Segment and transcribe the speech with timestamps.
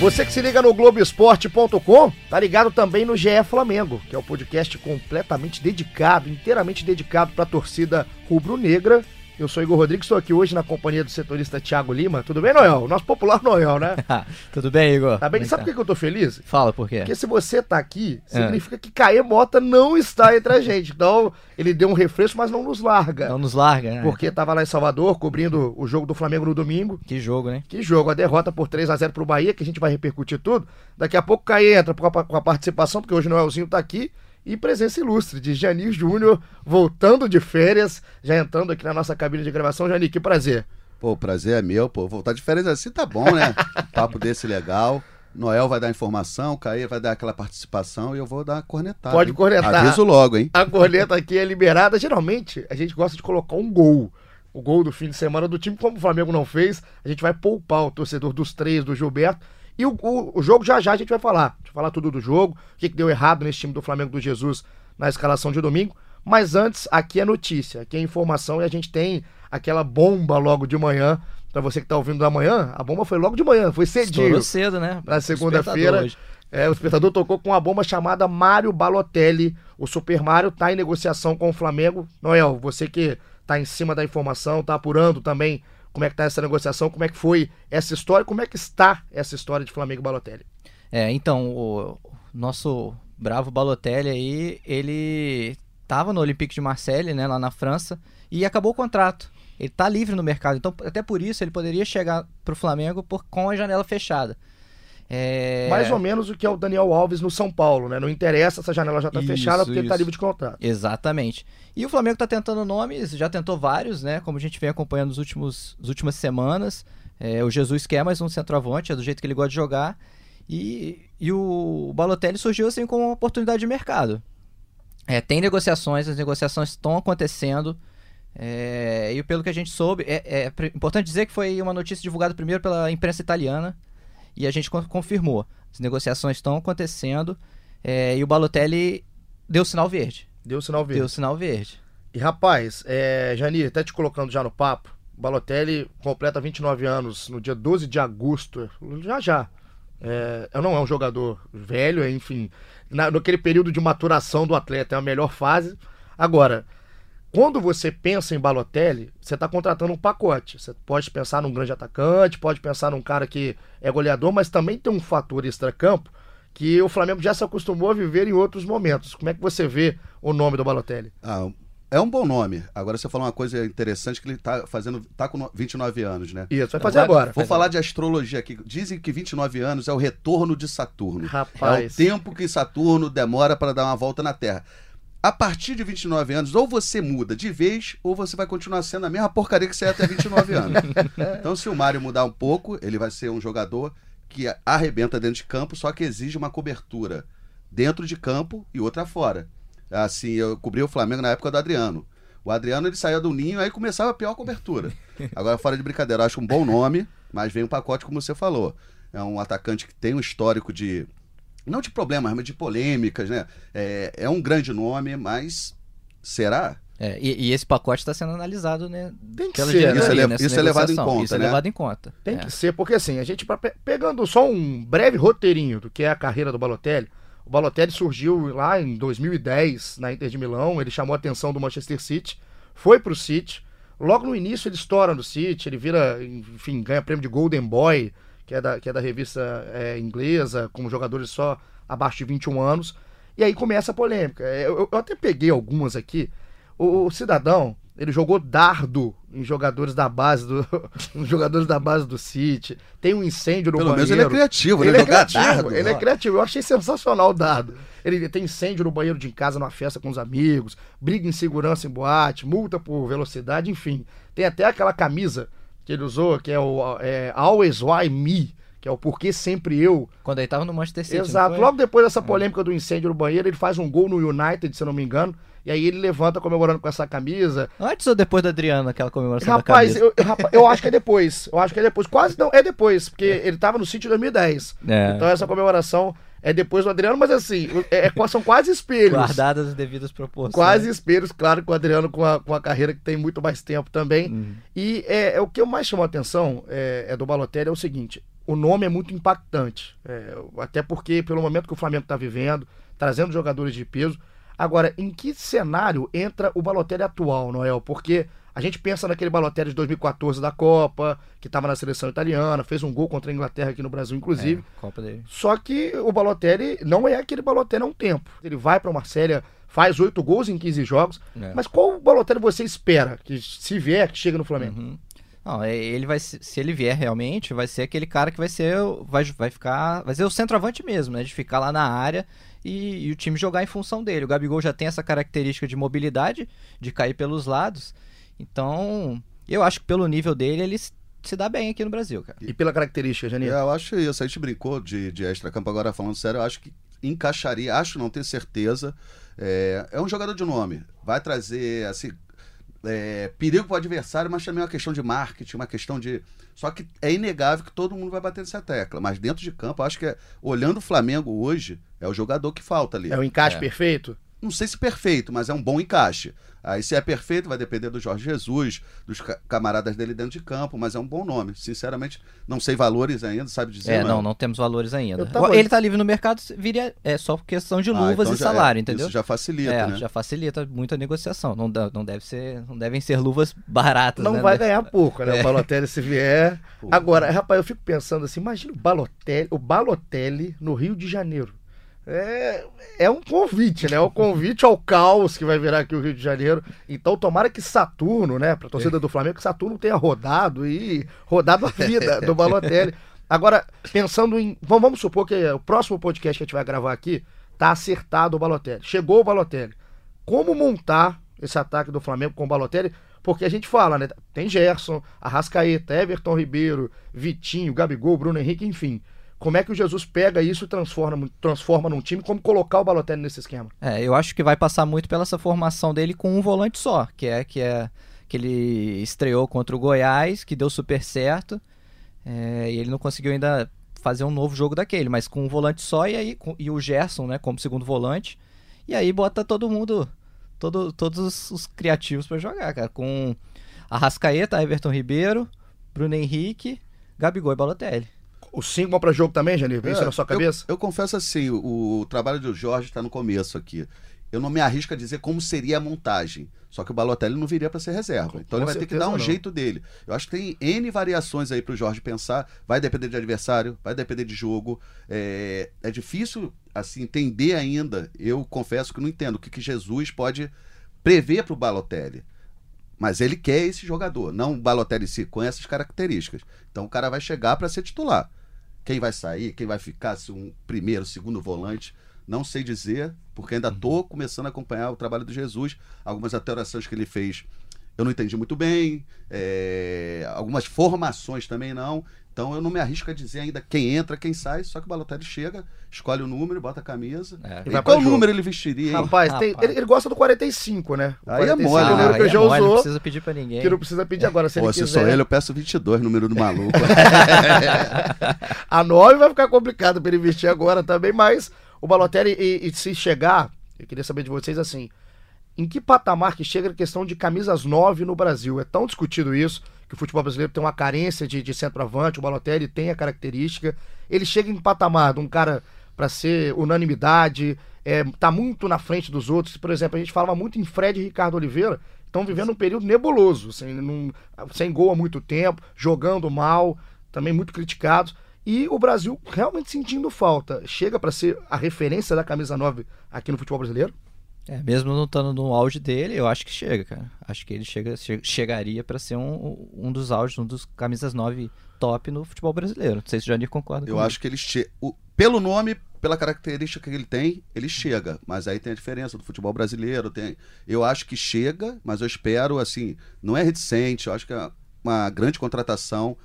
[0.00, 4.22] Você que se liga no Globoesporte.com, tá ligado também no GE Flamengo, que é o
[4.22, 9.04] podcast completamente dedicado, inteiramente dedicado para a torcida rubro-negra
[9.38, 12.24] eu sou Igor Rodrigues, estou aqui hoje na companhia do setorista Thiago Lima.
[12.24, 12.88] Tudo bem, Noel?
[12.88, 13.94] Nosso popular Noel, né?
[14.52, 15.18] Tudo bem, Igor?
[15.18, 15.44] Tá bem?
[15.44, 16.40] Sabe por que eu tô feliz?
[16.44, 16.98] Fala, por quê?
[16.98, 18.42] Porque se você tá aqui, é.
[18.42, 18.78] significa é.
[18.78, 20.90] que Caê Mota não está entre a gente.
[20.90, 23.28] Então, ele deu um refresco, mas não nos larga.
[23.28, 24.02] Não nos larga, né?
[24.02, 27.00] Porque tava lá em Salvador, cobrindo o jogo do Flamengo no domingo.
[27.06, 27.62] Que jogo, né?
[27.68, 28.10] Que jogo.
[28.10, 30.66] A derrota por 3 a 0 pro Bahia, que a gente vai repercutir tudo.
[30.96, 33.78] Daqui a pouco Caê entra com a, com a participação, porque hoje o Noelzinho tá
[33.78, 34.10] aqui
[34.44, 39.44] e presença ilustre de Janir Júnior, voltando de férias, já entrando aqui na nossa cabine
[39.44, 39.88] de gravação.
[39.88, 40.66] Janir, que prazer.
[40.98, 42.08] Pô, o prazer é meu, pô.
[42.08, 43.54] Voltar de férias assim tá bom, né?
[43.92, 45.02] Papo desse legal.
[45.34, 48.62] Noel vai dar informação, o Caê vai dar aquela participação e eu vou dar a
[48.62, 49.14] cornetada.
[49.14, 49.86] Pode cornetar.
[49.86, 50.50] Aviso logo, hein?
[50.52, 51.98] A corneta aqui é liberada.
[51.98, 54.12] Geralmente, a gente gosta de colocar um gol.
[54.52, 57.22] O gol do fim de semana do time, como o Flamengo não fez, a gente
[57.22, 59.46] vai poupar o torcedor dos três, do Gilberto,
[59.78, 61.46] e o, o, o, jogo já já a gente vai falar.
[61.46, 63.80] A gente vai falar tudo do jogo, o que, que deu errado nesse time do
[63.80, 64.64] Flamengo do Jesus
[64.98, 65.94] na escalação de domingo.
[66.24, 70.66] Mas antes, aqui é notícia, aqui é informação e a gente tem aquela bomba logo
[70.66, 71.20] de manhã.
[71.52, 74.26] Pra você que tá ouvindo da manhã, a bomba foi logo de manhã, foi cedinho.
[74.26, 75.00] Estourou cedo, né?
[75.06, 76.06] Na segunda-feira.
[76.50, 79.56] É, o espectador tocou com uma bomba chamada Mário Balotelli.
[79.78, 82.06] O Super Mário tá em negociação com o Flamengo.
[82.20, 85.62] Noel, você que tá em cima da informação, tá apurando também
[85.98, 88.54] como é que tá essa negociação, como é que foi essa história, como é que
[88.54, 90.46] está essa história de Flamengo e Balotelli.
[90.92, 91.98] É, então, o
[92.32, 97.98] nosso bravo Balotelli aí, ele estava no Olympique de Marseille, né, lá na França,
[98.30, 99.28] e acabou o contrato.
[99.58, 103.02] Ele está livre no mercado, então até por isso ele poderia chegar para o Flamengo
[103.02, 104.36] por, com a janela fechada.
[105.10, 105.68] É...
[105.70, 107.98] Mais ou menos o que é o Daniel Alves no São Paulo, né?
[107.98, 109.80] Não interessa, essa janela já está fechada porque isso.
[109.80, 110.58] ele tá livre de contrato.
[110.60, 111.46] Exatamente.
[111.74, 114.20] E o Flamengo está tentando nomes, já tentou vários, né?
[114.20, 116.84] Como a gente vem acompanhando nos últimos, nas últimas semanas.
[117.18, 119.98] É, o Jesus quer mais um centroavante, é do jeito que ele gosta de jogar.
[120.46, 124.22] E, e o Balotelli surgiu assim como uma oportunidade de mercado.
[125.06, 127.78] É, tem negociações, as negociações estão acontecendo.
[128.34, 132.02] É, e pelo que a gente soube, é, é importante dizer que foi uma notícia
[132.02, 133.74] divulgada primeiro pela imprensa italiana
[134.38, 135.44] e a gente confirmou.
[135.72, 137.36] As negociações estão acontecendo
[137.82, 139.04] é, e o Balotelli
[139.48, 140.28] deu sinal verde.
[140.46, 141.00] Deu sinal verde.
[141.00, 141.80] Deu sinal verde.
[142.14, 147.40] E rapaz, é, Jani, até te colocando já no papo, Balotelli completa 29 anos no
[147.40, 149.48] dia 12 de agosto, já já.
[150.00, 152.48] É, não é um jogador velho, é, enfim,
[152.88, 155.76] na, naquele período de maturação do atleta, é a melhor fase.
[156.16, 156.64] Agora,
[157.32, 160.58] quando você pensa em Balotelli, você está contratando um pacote.
[160.58, 164.78] Você pode pensar num grande atacante, pode pensar num cara que é goleador, mas também
[164.78, 166.10] tem um fator extracampo
[166.54, 169.14] que o Flamengo já se acostumou a viver em outros momentos.
[169.14, 171.12] Como é que você vê o nome do Balotelli?
[171.22, 171.48] Ah,
[171.90, 172.64] é um bom nome.
[172.74, 176.46] Agora você falou uma coisa interessante que ele está fazendo, tá com 29 anos, né?
[176.50, 177.32] Isso, vai fazer agora.
[177.32, 178.58] Vou falar de astrologia aqui.
[178.64, 181.26] Dizem que 29 anos é o retorno de Saturno.
[181.26, 181.84] Rapaz.
[181.84, 184.64] É o tempo que Saturno demora para dar uma volta na Terra
[185.22, 189.06] a partir de 29 anos, ou você muda de vez, ou você vai continuar sendo
[189.06, 190.82] a mesma porcaria que você é até 29 anos.
[191.38, 193.92] então, se o Mário mudar um pouco, ele vai ser um jogador
[194.28, 197.24] que arrebenta dentro de campo, só que exige uma cobertura
[197.70, 199.48] dentro de campo e outra fora.
[199.90, 202.06] Assim, eu cobri o Flamengo na época do Adriano.
[202.44, 204.92] O Adriano ele saía do ninho aí começava a pior cobertura.
[205.34, 208.34] Agora, fora de brincadeira, eu acho um bom nome, mas vem um pacote, como você
[208.34, 208.76] falou.
[209.12, 211.06] É um atacante que tem um histórico de
[211.68, 213.46] não de problemas, mas de polêmicas, né?
[213.74, 215.74] É, é um grande nome, mas
[216.22, 216.76] será?
[217.00, 219.12] É, e, e, esse pacote está sendo analisado, né?
[219.36, 219.96] Tem que ser.
[219.96, 221.44] Isso, é, isso é levado em conta, Isso é né?
[221.44, 222.12] levado em conta.
[222.24, 222.38] Tem é.
[222.38, 223.46] que ser, porque assim, a gente,
[223.84, 227.08] pegando só um breve roteirinho do que é a carreira do Balotelli,
[227.46, 231.60] o Balotelli surgiu lá em 2010 na Inter de Milão, ele chamou a atenção do
[231.60, 232.38] Manchester City,
[232.74, 233.64] foi para o City,
[233.98, 238.12] logo no início ele estoura no City, ele vira, enfim, ganha prêmio de Golden Boy,
[238.48, 242.58] que é da, que é da revista é, inglesa, com jogadores só abaixo de 21
[242.62, 242.96] anos.
[243.36, 244.42] E aí começa a polêmica.
[244.42, 246.30] É, eu, eu até peguei algumas aqui.
[246.78, 250.66] O, o, cidadão, ele jogou dardo em jogadores da base do
[251.26, 252.78] jogadores da base do City.
[253.02, 254.08] Tem um incêndio no Pelo banheiro.
[254.08, 254.98] menos ele é criativo, ele né?
[255.00, 255.92] é criativo, dardo, ele ó.
[255.92, 256.36] é criativo.
[256.38, 257.74] Eu achei sensacional o dardo.
[258.02, 261.86] Ele tem incêndio no banheiro de casa numa festa com os amigos, briga em segurança
[261.86, 264.06] em boate, multa por velocidade, enfim.
[264.34, 265.50] Tem até aquela camisa
[265.88, 269.80] que ele usou, que é o é, Always Why Me, que é o Porquê Sempre
[269.80, 270.06] Eu.
[270.22, 271.20] Quando ele tava no Manchester City.
[271.22, 271.58] Exato.
[271.58, 272.22] Logo depois dessa é.
[272.22, 275.02] polêmica do incêndio no banheiro, ele faz um gol no United, se eu não me
[275.02, 275.34] engano.
[275.64, 277.70] E aí ele levanta comemorando com essa camisa.
[277.80, 280.14] Antes ou depois da Adriana, aquela comemoração rapaz, da camisa?
[280.14, 281.48] Eu, rapaz, eu acho que é depois.
[281.50, 282.06] Eu acho que é depois.
[282.06, 283.48] Quase não, é depois, porque é.
[283.48, 284.76] ele tava no City em 2010.
[284.86, 285.12] É.
[285.16, 289.12] Então essa comemoração é depois do Adriano, mas assim, é, é são quase espelhos.
[289.12, 290.54] Guardadas as devidas proporções.
[290.54, 293.62] Quase espelhos, claro, com o Adriano com a, com a carreira que tem muito mais
[293.62, 294.30] tempo também.
[294.30, 294.54] Uhum.
[294.74, 297.72] E é, é, o que eu mais chamo a atenção é, é do Balotelli é
[297.72, 299.96] o seguinte: o nome é muito impactante.
[300.04, 304.18] É, até porque, pelo momento que o Flamengo está vivendo, trazendo jogadores de peso.
[304.56, 307.80] Agora, em que cenário entra o Balotelli atual, Noel?
[307.80, 308.26] Porque
[308.58, 312.82] a gente pensa naquele Balotelli de 2014 da Copa, que estava na seleção italiana, fez
[312.82, 314.64] um gol contra a Inglaterra aqui no Brasil, inclusive.
[314.78, 315.22] É, Copa dele.
[315.28, 318.28] Só que o Balotelli não é aquele Balotelli há um tempo.
[318.42, 321.20] Ele vai para o Marcélia, faz oito gols em 15 jogos.
[321.40, 321.54] É.
[321.54, 324.80] Mas qual Balotelli você espera que se vier, que chega no Flamengo?
[324.80, 324.98] Uhum.
[325.44, 328.76] Não, é, ele vai se ele vier realmente, vai ser aquele cara que vai ser
[329.04, 332.26] vai, vai ficar, vai ser o centroavante mesmo, né, de ficar lá na área
[332.64, 334.24] e, e o time jogar em função dele.
[334.24, 336.48] O Gabigol já tem essa característica de mobilidade,
[336.80, 337.94] de cair pelos lados.
[338.38, 342.38] Então, eu acho que pelo nível dele ele se dá bem aqui no Brasil, cara.
[342.40, 343.48] E pela característica, É, Janir?
[343.48, 344.22] eu acho isso.
[344.22, 348.08] A gente brincou de, de extra-campo agora, falando sério, eu acho que encaixaria, acho não
[348.10, 348.94] ter certeza.
[349.36, 350.82] É, é um jogador de nome.
[351.04, 352.10] Vai trazer, assim,
[352.84, 356.22] é, perigo para o adversário, mas também é uma questão de marketing, uma questão de.
[356.54, 359.00] Só que é inegável que todo mundo vai bater nessa tecla.
[359.00, 362.52] Mas dentro de campo, eu acho que é, olhando o Flamengo hoje, é o jogador
[362.52, 363.12] que falta ali.
[363.12, 363.60] É o encaixe É.
[363.60, 364.16] perfeito?
[364.40, 366.34] Não sei se perfeito, mas é um bom encaixe.
[366.62, 370.40] Aí se é perfeito, vai depender do Jorge Jesus, dos ca- camaradas dele dentro de
[370.40, 371.52] campo, mas é um bom nome.
[371.54, 373.92] Sinceramente, não sei valores ainda, sabe dizer?
[373.92, 375.24] É, mas- não, não temos valores ainda.
[375.24, 378.34] Tava- Ele tá livre no mercado, viria é só por questão de Ah, luvas então
[378.34, 379.06] e já- salário, é, entendeu?
[379.06, 379.96] Isso já facilita, é, né?
[379.96, 381.54] já facilita muito a negociação.
[381.54, 384.40] Não, dá- não deve ser, não devem ser luvas baratas, Não né?
[384.42, 385.38] vai ganhar pouco, né?
[385.38, 385.40] É.
[385.40, 386.60] O Balotelli se vier.
[386.80, 386.88] Pô.
[386.90, 391.54] Agora, rapaz, eu fico pensando assim, imagina o Balotelli, o Balotelli no Rio de Janeiro.
[392.10, 392.64] É,
[393.00, 393.98] é um convite, né?
[393.98, 396.64] É um convite ao caos que vai virar aqui o Rio de Janeiro.
[396.88, 401.66] Então, tomara que Saturno, né, pra torcida do Flamengo, que Saturno tenha rodado e rodado
[401.66, 402.94] a vida do Balotelli.
[403.28, 404.56] Agora, pensando em.
[404.62, 407.22] Vamos, vamos supor que o próximo podcast que a gente vai gravar aqui
[407.58, 408.80] tá acertado o Balotelli.
[408.82, 409.74] Chegou o Balotelli.
[410.24, 412.90] Como montar esse ataque do Flamengo com o Balotelli?
[413.22, 414.08] Porque a gente fala, né?
[414.32, 419.02] Tem Gerson, Arrascaeta, Everton Ribeiro, Vitinho, Gabigol, Bruno Henrique, enfim.
[419.38, 422.22] Como é que o Jesus pega isso e transforma, transforma num time?
[422.22, 423.68] Como colocar o Balotelli nesse esquema?
[423.80, 427.06] É, eu acho que vai passar muito pela essa formação dele com um volante só,
[427.16, 427.88] que é que é
[428.28, 431.60] que ele estreou contra o Goiás, que deu super certo.
[432.26, 433.70] é, e ele não conseguiu ainda
[434.02, 436.78] fazer um novo jogo daquele, mas com um volante só e aí com- e o
[436.80, 438.38] Gerson, né, como segundo volante.
[438.86, 440.06] E aí bota todo mundo,
[440.58, 443.34] todo, todos os, os criativos pra jogar, cara, com
[443.88, 445.48] Arrascaeta, Everton Ribeiro,
[445.94, 446.80] Bruno Henrique,
[447.18, 448.08] Gabigol e Balotelli.
[448.52, 449.80] O 5 vão pra jogo também, Janir?
[449.80, 450.64] Vem isso É, na sua eu- cabeça?
[450.68, 453.86] Eu, confesso assim, o, o trabalho do Jorge está no começo aqui.
[454.30, 456.48] Eu não me arrisco a dizer como seria a montagem.
[456.70, 458.40] Só que o Balotelli não viria para ser reserva.
[458.40, 459.18] Então Com ele vai ter que dar um não.
[459.18, 459.82] jeito dele.
[460.06, 462.46] Eu acho que tem N variações aí para o Jorge pensar.
[462.66, 464.78] Vai depender de adversário, vai depender de jogo.
[465.08, 468.10] É, é difícil assim entender ainda.
[468.18, 470.50] Eu confesso que não entendo o que, que Jesus pode
[471.02, 472.22] prever para o Balotelli.
[472.98, 476.42] Mas ele quer esse jogador, não o Balotelli em si, com essas características.
[476.70, 478.28] Então o cara vai chegar para ser titular.
[478.88, 481.94] Quem vai sair, quem vai ficar, se um primeiro, segundo volante,
[482.26, 485.76] não sei dizer, porque ainda estou começando a acompanhar o trabalho do Jesus.
[486.02, 487.44] Algumas alterações que ele fez
[487.98, 492.02] eu não entendi muito bem, é, algumas formações também não.
[492.38, 494.88] Então eu não me arrisco a dizer ainda quem entra, quem sai, só que o
[494.88, 497.36] Balotelli chega, escolhe o número, bota a camisa.
[497.42, 497.64] É.
[497.66, 498.92] E qual número ele vestiria, hein?
[498.92, 499.68] Rapaz, tem- Rapaz.
[499.68, 501.16] ele, ele gosta do 45, né?
[501.26, 501.90] O Aí é 45 mole, o né?
[501.96, 503.60] número que aí ele já é mole, não usou, precisa pedir pra ninguém.
[503.60, 504.48] que não precisa pedir agora.
[504.48, 506.78] Se Pô, ele se quiser, sou ele, eu peço 22, número do maluco.
[508.70, 512.72] A 9 vai ficar complicado pra ele vestir agora também, mas o Balotelli, e, e
[512.72, 514.88] se chegar, eu queria saber de vocês assim,
[515.58, 518.60] em que patamar que chega a questão de camisas 9 no Brasil?
[518.60, 522.22] É tão discutido isso, que o futebol brasileiro tem uma carência de, de centroavante, o
[522.22, 523.76] Balotelli tem a característica.
[524.08, 525.62] Ele chega em patamar de um cara
[525.96, 529.56] pra ser unanimidade, é, tá muito na frente dos outros.
[529.56, 532.86] Por exemplo, a gente falava muito em Fred e Ricardo Oliveira, estão vivendo um período
[532.86, 534.12] nebuloso, sem, não-
[534.52, 536.78] sem gol há muito tempo, jogando mal,
[537.10, 538.14] também muito criticados.
[538.46, 540.62] E o Brasil realmente sentindo falta.
[540.66, 543.92] Chega pra ser a referência da camisa 9 aqui no futebol brasileiro?
[544.48, 547.10] É, mesmo não estando no auge dele, eu acho que chega, cara.
[547.26, 551.12] Acho que ele chega, che- chegaria pra ser um, um dos auges, um dos camisas
[551.12, 552.96] 9 top no futebol brasileiro.
[552.96, 554.06] Não sei se o Janir concorda Eu comigo.
[554.06, 554.70] acho que ele chega.
[555.16, 558.18] Pelo nome, pela característica que ele tem, ele chega.
[558.26, 560.10] Mas aí tem a diferença do futebol brasileiro.
[560.10, 560.36] Tem,
[560.66, 564.50] eu acho que chega, mas eu espero, assim, não é reticente, eu acho que é
[564.82, 566.16] uma grande contratação.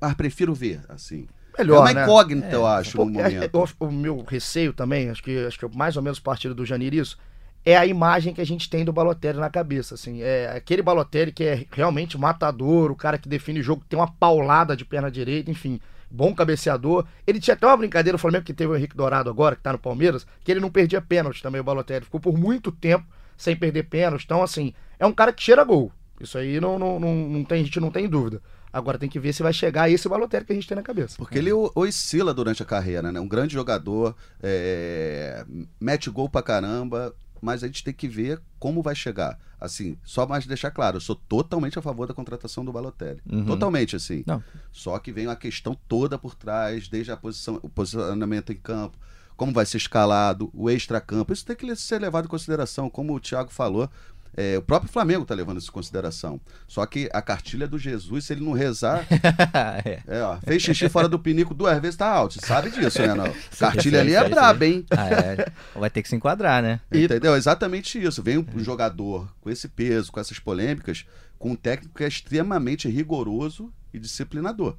[0.00, 1.26] Mas prefiro ver, assim.
[1.58, 2.02] Melhor, é uma né?
[2.04, 3.56] incógnita, É, eu acho, no é, momento.
[3.80, 6.64] o, o meu receio também, acho que, acho que é mais ou menos partido do
[6.64, 7.18] Janir isso,
[7.64, 11.32] é a imagem que a gente tem do Balotelli na cabeça, assim, é aquele Balotelli
[11.32, 15.10] que é realmente matador, o cara que define o jogo, tem uma paulada de perna
[15.10, 17.06] direita, enfim, bom cabeceador.
[17.26, 19.72] Ele tinha até uma brincadeira, o Flamengo que teve o Henrique Dourado agora, que tá
[19.72, 23.56] no Palmeiras, que ele não perdia pênalti também, o Balotelli, ficou por muito tempo sem
[23.56, 25.92] perder pênalti, então assim, é um cara que cheira gol.
[26.20, 28.40] Isso aí não, não, não, não tem, a gente não tem dúvida.
[28.72, 31.16] Agora tem que ver se vai chegar esse Balotelli que a gente tem na cabeça.
[31.18, 33.20] Porque ele oscila durante a carreira, né?
[33.20, 35.44] Um grande jogador, é,
[35.78, 39.36] mete gol pra caramba, mas a gente tem que ver como vai chegar.
[39.60, 43.20] Assim, só mais deixar claro, eu sou totalmente a favor da contratação do Balotelli.
[43.30, 43.44] Uhum.
[43.44, 44.22] Totalmente, assim.
[44.24, 44.42] Não.
[44.70, 48.96] Só que vem uma questão toda por trás, desde a posição, o posicionamento em campo,
[49.36, 51.32] como vai ser escalado, o extra-campo.
[51.32, 53.90] Isso tem que ser levado em consideração, como o Thiago falou.
[54.34, 56.40] É, o próprio Flamengo está levando isso em consideração.
[56.66, 59.06] Só que a cartilha do Jesus, se ele não rezar,
[59.84, 60.02] é.
[60.06, 62.44] é, ó, fez xixi fora do pinico duas vezes, tá alto.
[62.44, 63.14] Sabe disso, né?
[63.14, 63.26] Não?
[63.50, 64.86] Sim, Cartilha ali é braba, hein?
[64.90, 65.52] Ah, é.
[65.74, 66.80] Vai ter que se enquadrar, né?
[66.90, 67.36] Entendeu?
[67.36, 68.22] Exatamente isso.
[68.22, 71.04] Vem um jogador com esse peso, com essas polêmicas,
[71.38, 74.76] com um técnico que é extremamente rigoroso e disciplinador.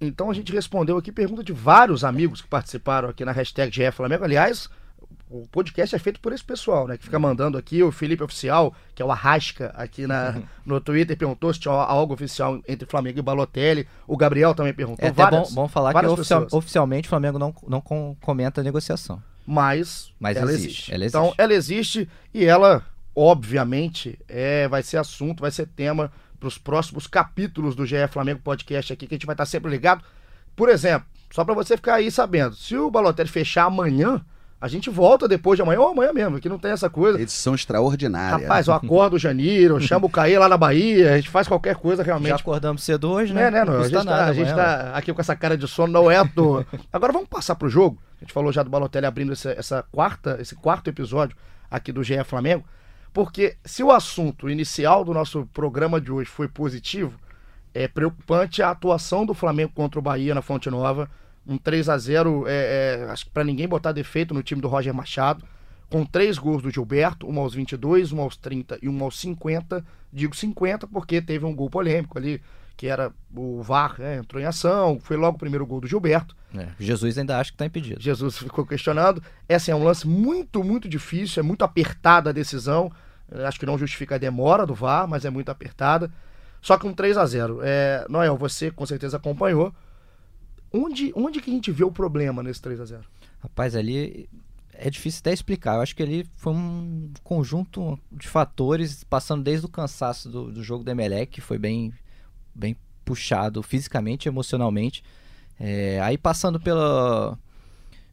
[0.00, 3.92] Então a gente respondeu aqui pergunta de vários amigos que participaram aqui na hashtag GE
[3.92, 4.24] Flamengo.
[4.24, 4.70] Aliás,
[5.30, 6.96] o podcast é feito por esse pessoal, né?
[6.98, 7.82] Que fica mandando aqui.
[7.82, 12.12] O Felipe Oficial, que é o Arrasca aqui na, no Twitter, perguntou se tinha algo
[12.14, 13.86] oficial entre Flamengo e Balotelli.
[14.08, 15.04] O Gabriel também perguntou.
[15.04, 18.60] É até bom, várias, bom falar que oficial- oficialmente o Flamengo não, não com- comenta
[18.60, 19.22] a negociação.
[19.46, 20.94] Mas, Mas ela existe, existe.
[20.94, 21.40] ela Então, existe.
[21.40, 22.84] ela existe e ela,
[23.14, 28.40] obviamente, é, vai ser assunto, vai ser tema para os próximos capítulos do GE Flamengo
[28.42, 30.02] Podcast aqui, que a gente vai estar sempre ligado.
[30.56, 34.24] Por exemplo, só para você ficar aí sabendo, se o Balotelli fechar amanhã,
[34.60, 37.20] a gente volta depois de amanhã ou amanhã mesmo, que não tem essa coisa.
[37.20, 38.46] Edição extraordinária.
[38.46, 41.48] Rapaz, eu acordo o Janeiro, eu chamo o Caê lá na Bahia, a gente faz
[41.48, 43.60] qualquer coisa Já realmente acordamos cedo hoje, né, né?
[43.60, 45.66] né, não, a custa gente, tá, nada a gente tá aqui com essa cara de
[45.66, 46.66] sono, não é à toa.
[46.92, 47.98] Agora vamos passar pro jogo.
[48.20, 51.34] A gente falou já do Balotelli abrindo essa, essa quarta, esse quarto episódio
[51.70, 52.64] aqui do GE Flamengo,
[53.14, 57.18] porque se o assunto inicial do nosso programa de hoje foi positivo,
[57.72, 61.08] é preocupante a atuação do Flamengo contra o Bahia na Fonte Nova.
[61.46, 62.52] Um 3 a 0 é,
[63.00, 65.44] é, acho que pra ninguém botar defeito no time do Roger Machado.
[65.88, 69.84] Com três gols do Gilberto, um aos 22, um aos 30 e um aos 50.
[70.12, 72.40] Digo 50 porque teve um gol polêmico ali,
[72.76, 75.00] que era o VAR, né, entrou em ação.
[75.00, 76.36] Foi logo o primeiro gol do Gilberto.
[76.56, 78.00] É, Jesus ainda acha que tá impedido.
[78.00, 79.20] Jesus ficou questionando.
[79.48, 82.92] Essa é um lance muito, muito difícil, é muito apertada a decisão.
[83.46, 86.10] Acho que não justifica a demora do VAR, mas é muito apertada.
[86.60, 89.72] Só que um 3 a 0 é, Noel, você com certeza acompanhou.
[90.72, 93.04] Onde, onde que a gente vê o problema nesse 3 a 0
[93.40, 94.28] Rapaz, ali
[94.72, 95.74] é difícil até explicar.
[95.76, 100.62] Eu acho que ali foi um conjunto de fatores, passando desde o cansaço do, do
[100.62, 101.92] jogo do Emelec, que foi bem,
[102.54, 105.02] bem puxado fisicamente emocionalmente.
[105.58, 107.38] É, aí passando pela,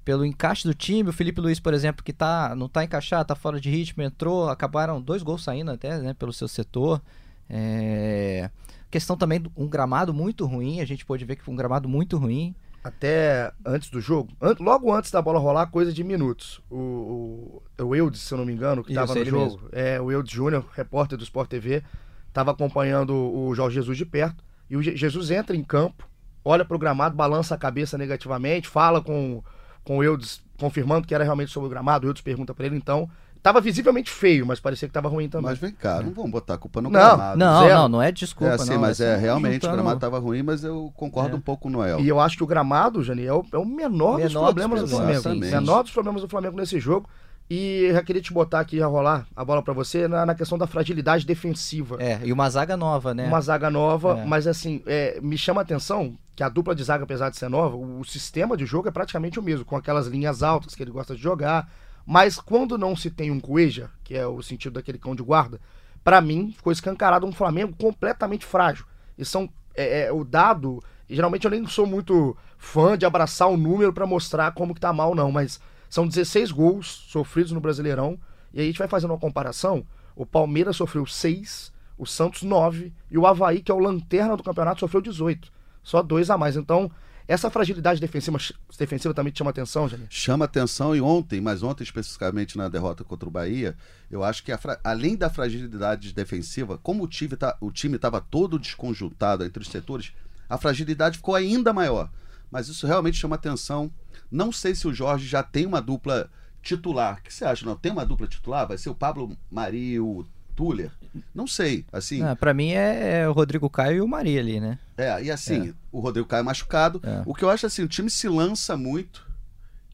[0.04, 3.36] pelo encaixe do time, o Felipe Luiz, por exemplo, que tá, não tá encaixado, tá
[3.36, 7.02] fora de ritmo, entrou, acabaram dois gols saindo até, né, pelo seu setor.
[7.50, 8.50] É,
[8.90, 11.88] questão também de um gramado muito ruim, a gente pode ver que foi um gramado
[11.90, 12.56] muito ruim.
[12.84, 16.62] Até antes do jogo, an- logo antes da bola rolar, coisa de minutos.
[16.70, 19.26] O, o, o Eudes, se eu não me engano, que estava no
[19.58, 21.84] jogo, é o Eudes Júnior, repórter do Sport TV,
[22.30, 24.42] estava acompanhando o Jorge Jesus de perto.
[24.70, 26.08] E o Je- Jesus entra em campo,
[26.46, 29.44] olha pro gramado, balança a cabeça negativamente, fala com,
[29.84, 32.06] com o Eudes, confirmando que era realmente sobre o gramado.
[32.06, 33.10] O Eudes pergunta para ele, então.
[33.42, 35.50] Tava visivelmente feio, mas parecia que tava ruim também.
[35.50, 37.38] Mas vem cá, não vamos botar a culpa no Não, gramado.
[37.40, 37.74] Não, zero.
[37.76, 40.20] não, não é desculpa, é assim, não, mas é só realmente o juntando- gramado tava
[40.20, 41.38] ruim, mas eu concordo É.
[41.38, 42.00] um pouco com o Noel.
[42.00, 44.54] E eu acho que o gramado, Jani, é o, é o menor, dos Menor dos
[44.54, 45.44] problemas do problemas, Flamengo.
[45.46, 45.52] exatamente.
[45.66, 47.10] Menor dos problemas do Flamengo nesse jogo.
[47.50, 50.36] E eu já queria te botar aqui a rolar a bola pra você na, na
[50.36, 51.96] questão da fragilidade defensiva.
[51.98, 53.26] É, e uma zaga nova, né?
[53.26, 54.26] Uma zaga nova, É.
[54.26, 57.48] mas assim, é, me chama a atenção que a dupla de zaga, apesar de ser
[57.50, 60.84] nova, o, o sistema de jogo é praticamente o mesmo, com aquelas linhas altas que
[60.84, 61.70] ele gosta de jogar.
[62.10, 65.60] Mas quando não se tem um Cueja, que é o sentido daquele cão de guarda,
[66.06, 68.86] pra mim ficou escancarado um Flamengo completamente frágil.
[69.18, 70.82] E são é, é, o dado.
[71.10, 74.80] e geralmente eu nem sou muito fã de abraçar o número pra mostrar como que
[74.80, 75.60] tá mal, não, mas
[75.90, 78.18] são 16 gols sofridos no Brasileirão.
[78.54, 79.86] E aí a gente vai fazendo uma comparação.
[80.16, 84.44] O Palmeiras sofreu 6, o Santos 9 e o Havaí, que é o lanterna do
[84.44, 85.52] campeonato, sofreu 18.
[85.84, 86.56] Só dois a mais.
[86.56, 86.90] Então,
[87.28, 88.38] essa fragilidade defensiva,
[88.78, 90.08] defensiva também te chama atenção, Janine?
[90.10, 93.76] Chama atenção e ontem, mas ontem especificamente na derrota contra o Bahia,
[94.10, 94.52] eu acho que
[94.84, 97.58] além da fragilidade defensiva, como o time tá,
[97.94, 100.14] estava todo desconjuntado entre os setores,
[100.48, 102.10] a fragilidade ficou ainda maior.
[102.50, 103.92] Mas isso realmente chama atenção.
[104.32, 106.30] Não sei se o Jorge já tem uma dupla
[106.62, 107.18] titular.
[107.20, 107.66] O que você acha?
[107.66, 108.66] Não tem uma dupla titular?
[108.66, 110.92] Vai ser o Pablo Mari e o Tuller?
[111.34, 111.86] Não sei.
[111.92, 114.78] Assim, Ah, pra mim é, é o Rodrigo Caio e o Maria ali, né?
[114.98, 117.00] é, e assim, o Rodrigo Caio machucado.
[117.04, 117.22] É.
[117.26, 119.26] O que eu acho assim, o time se lança muito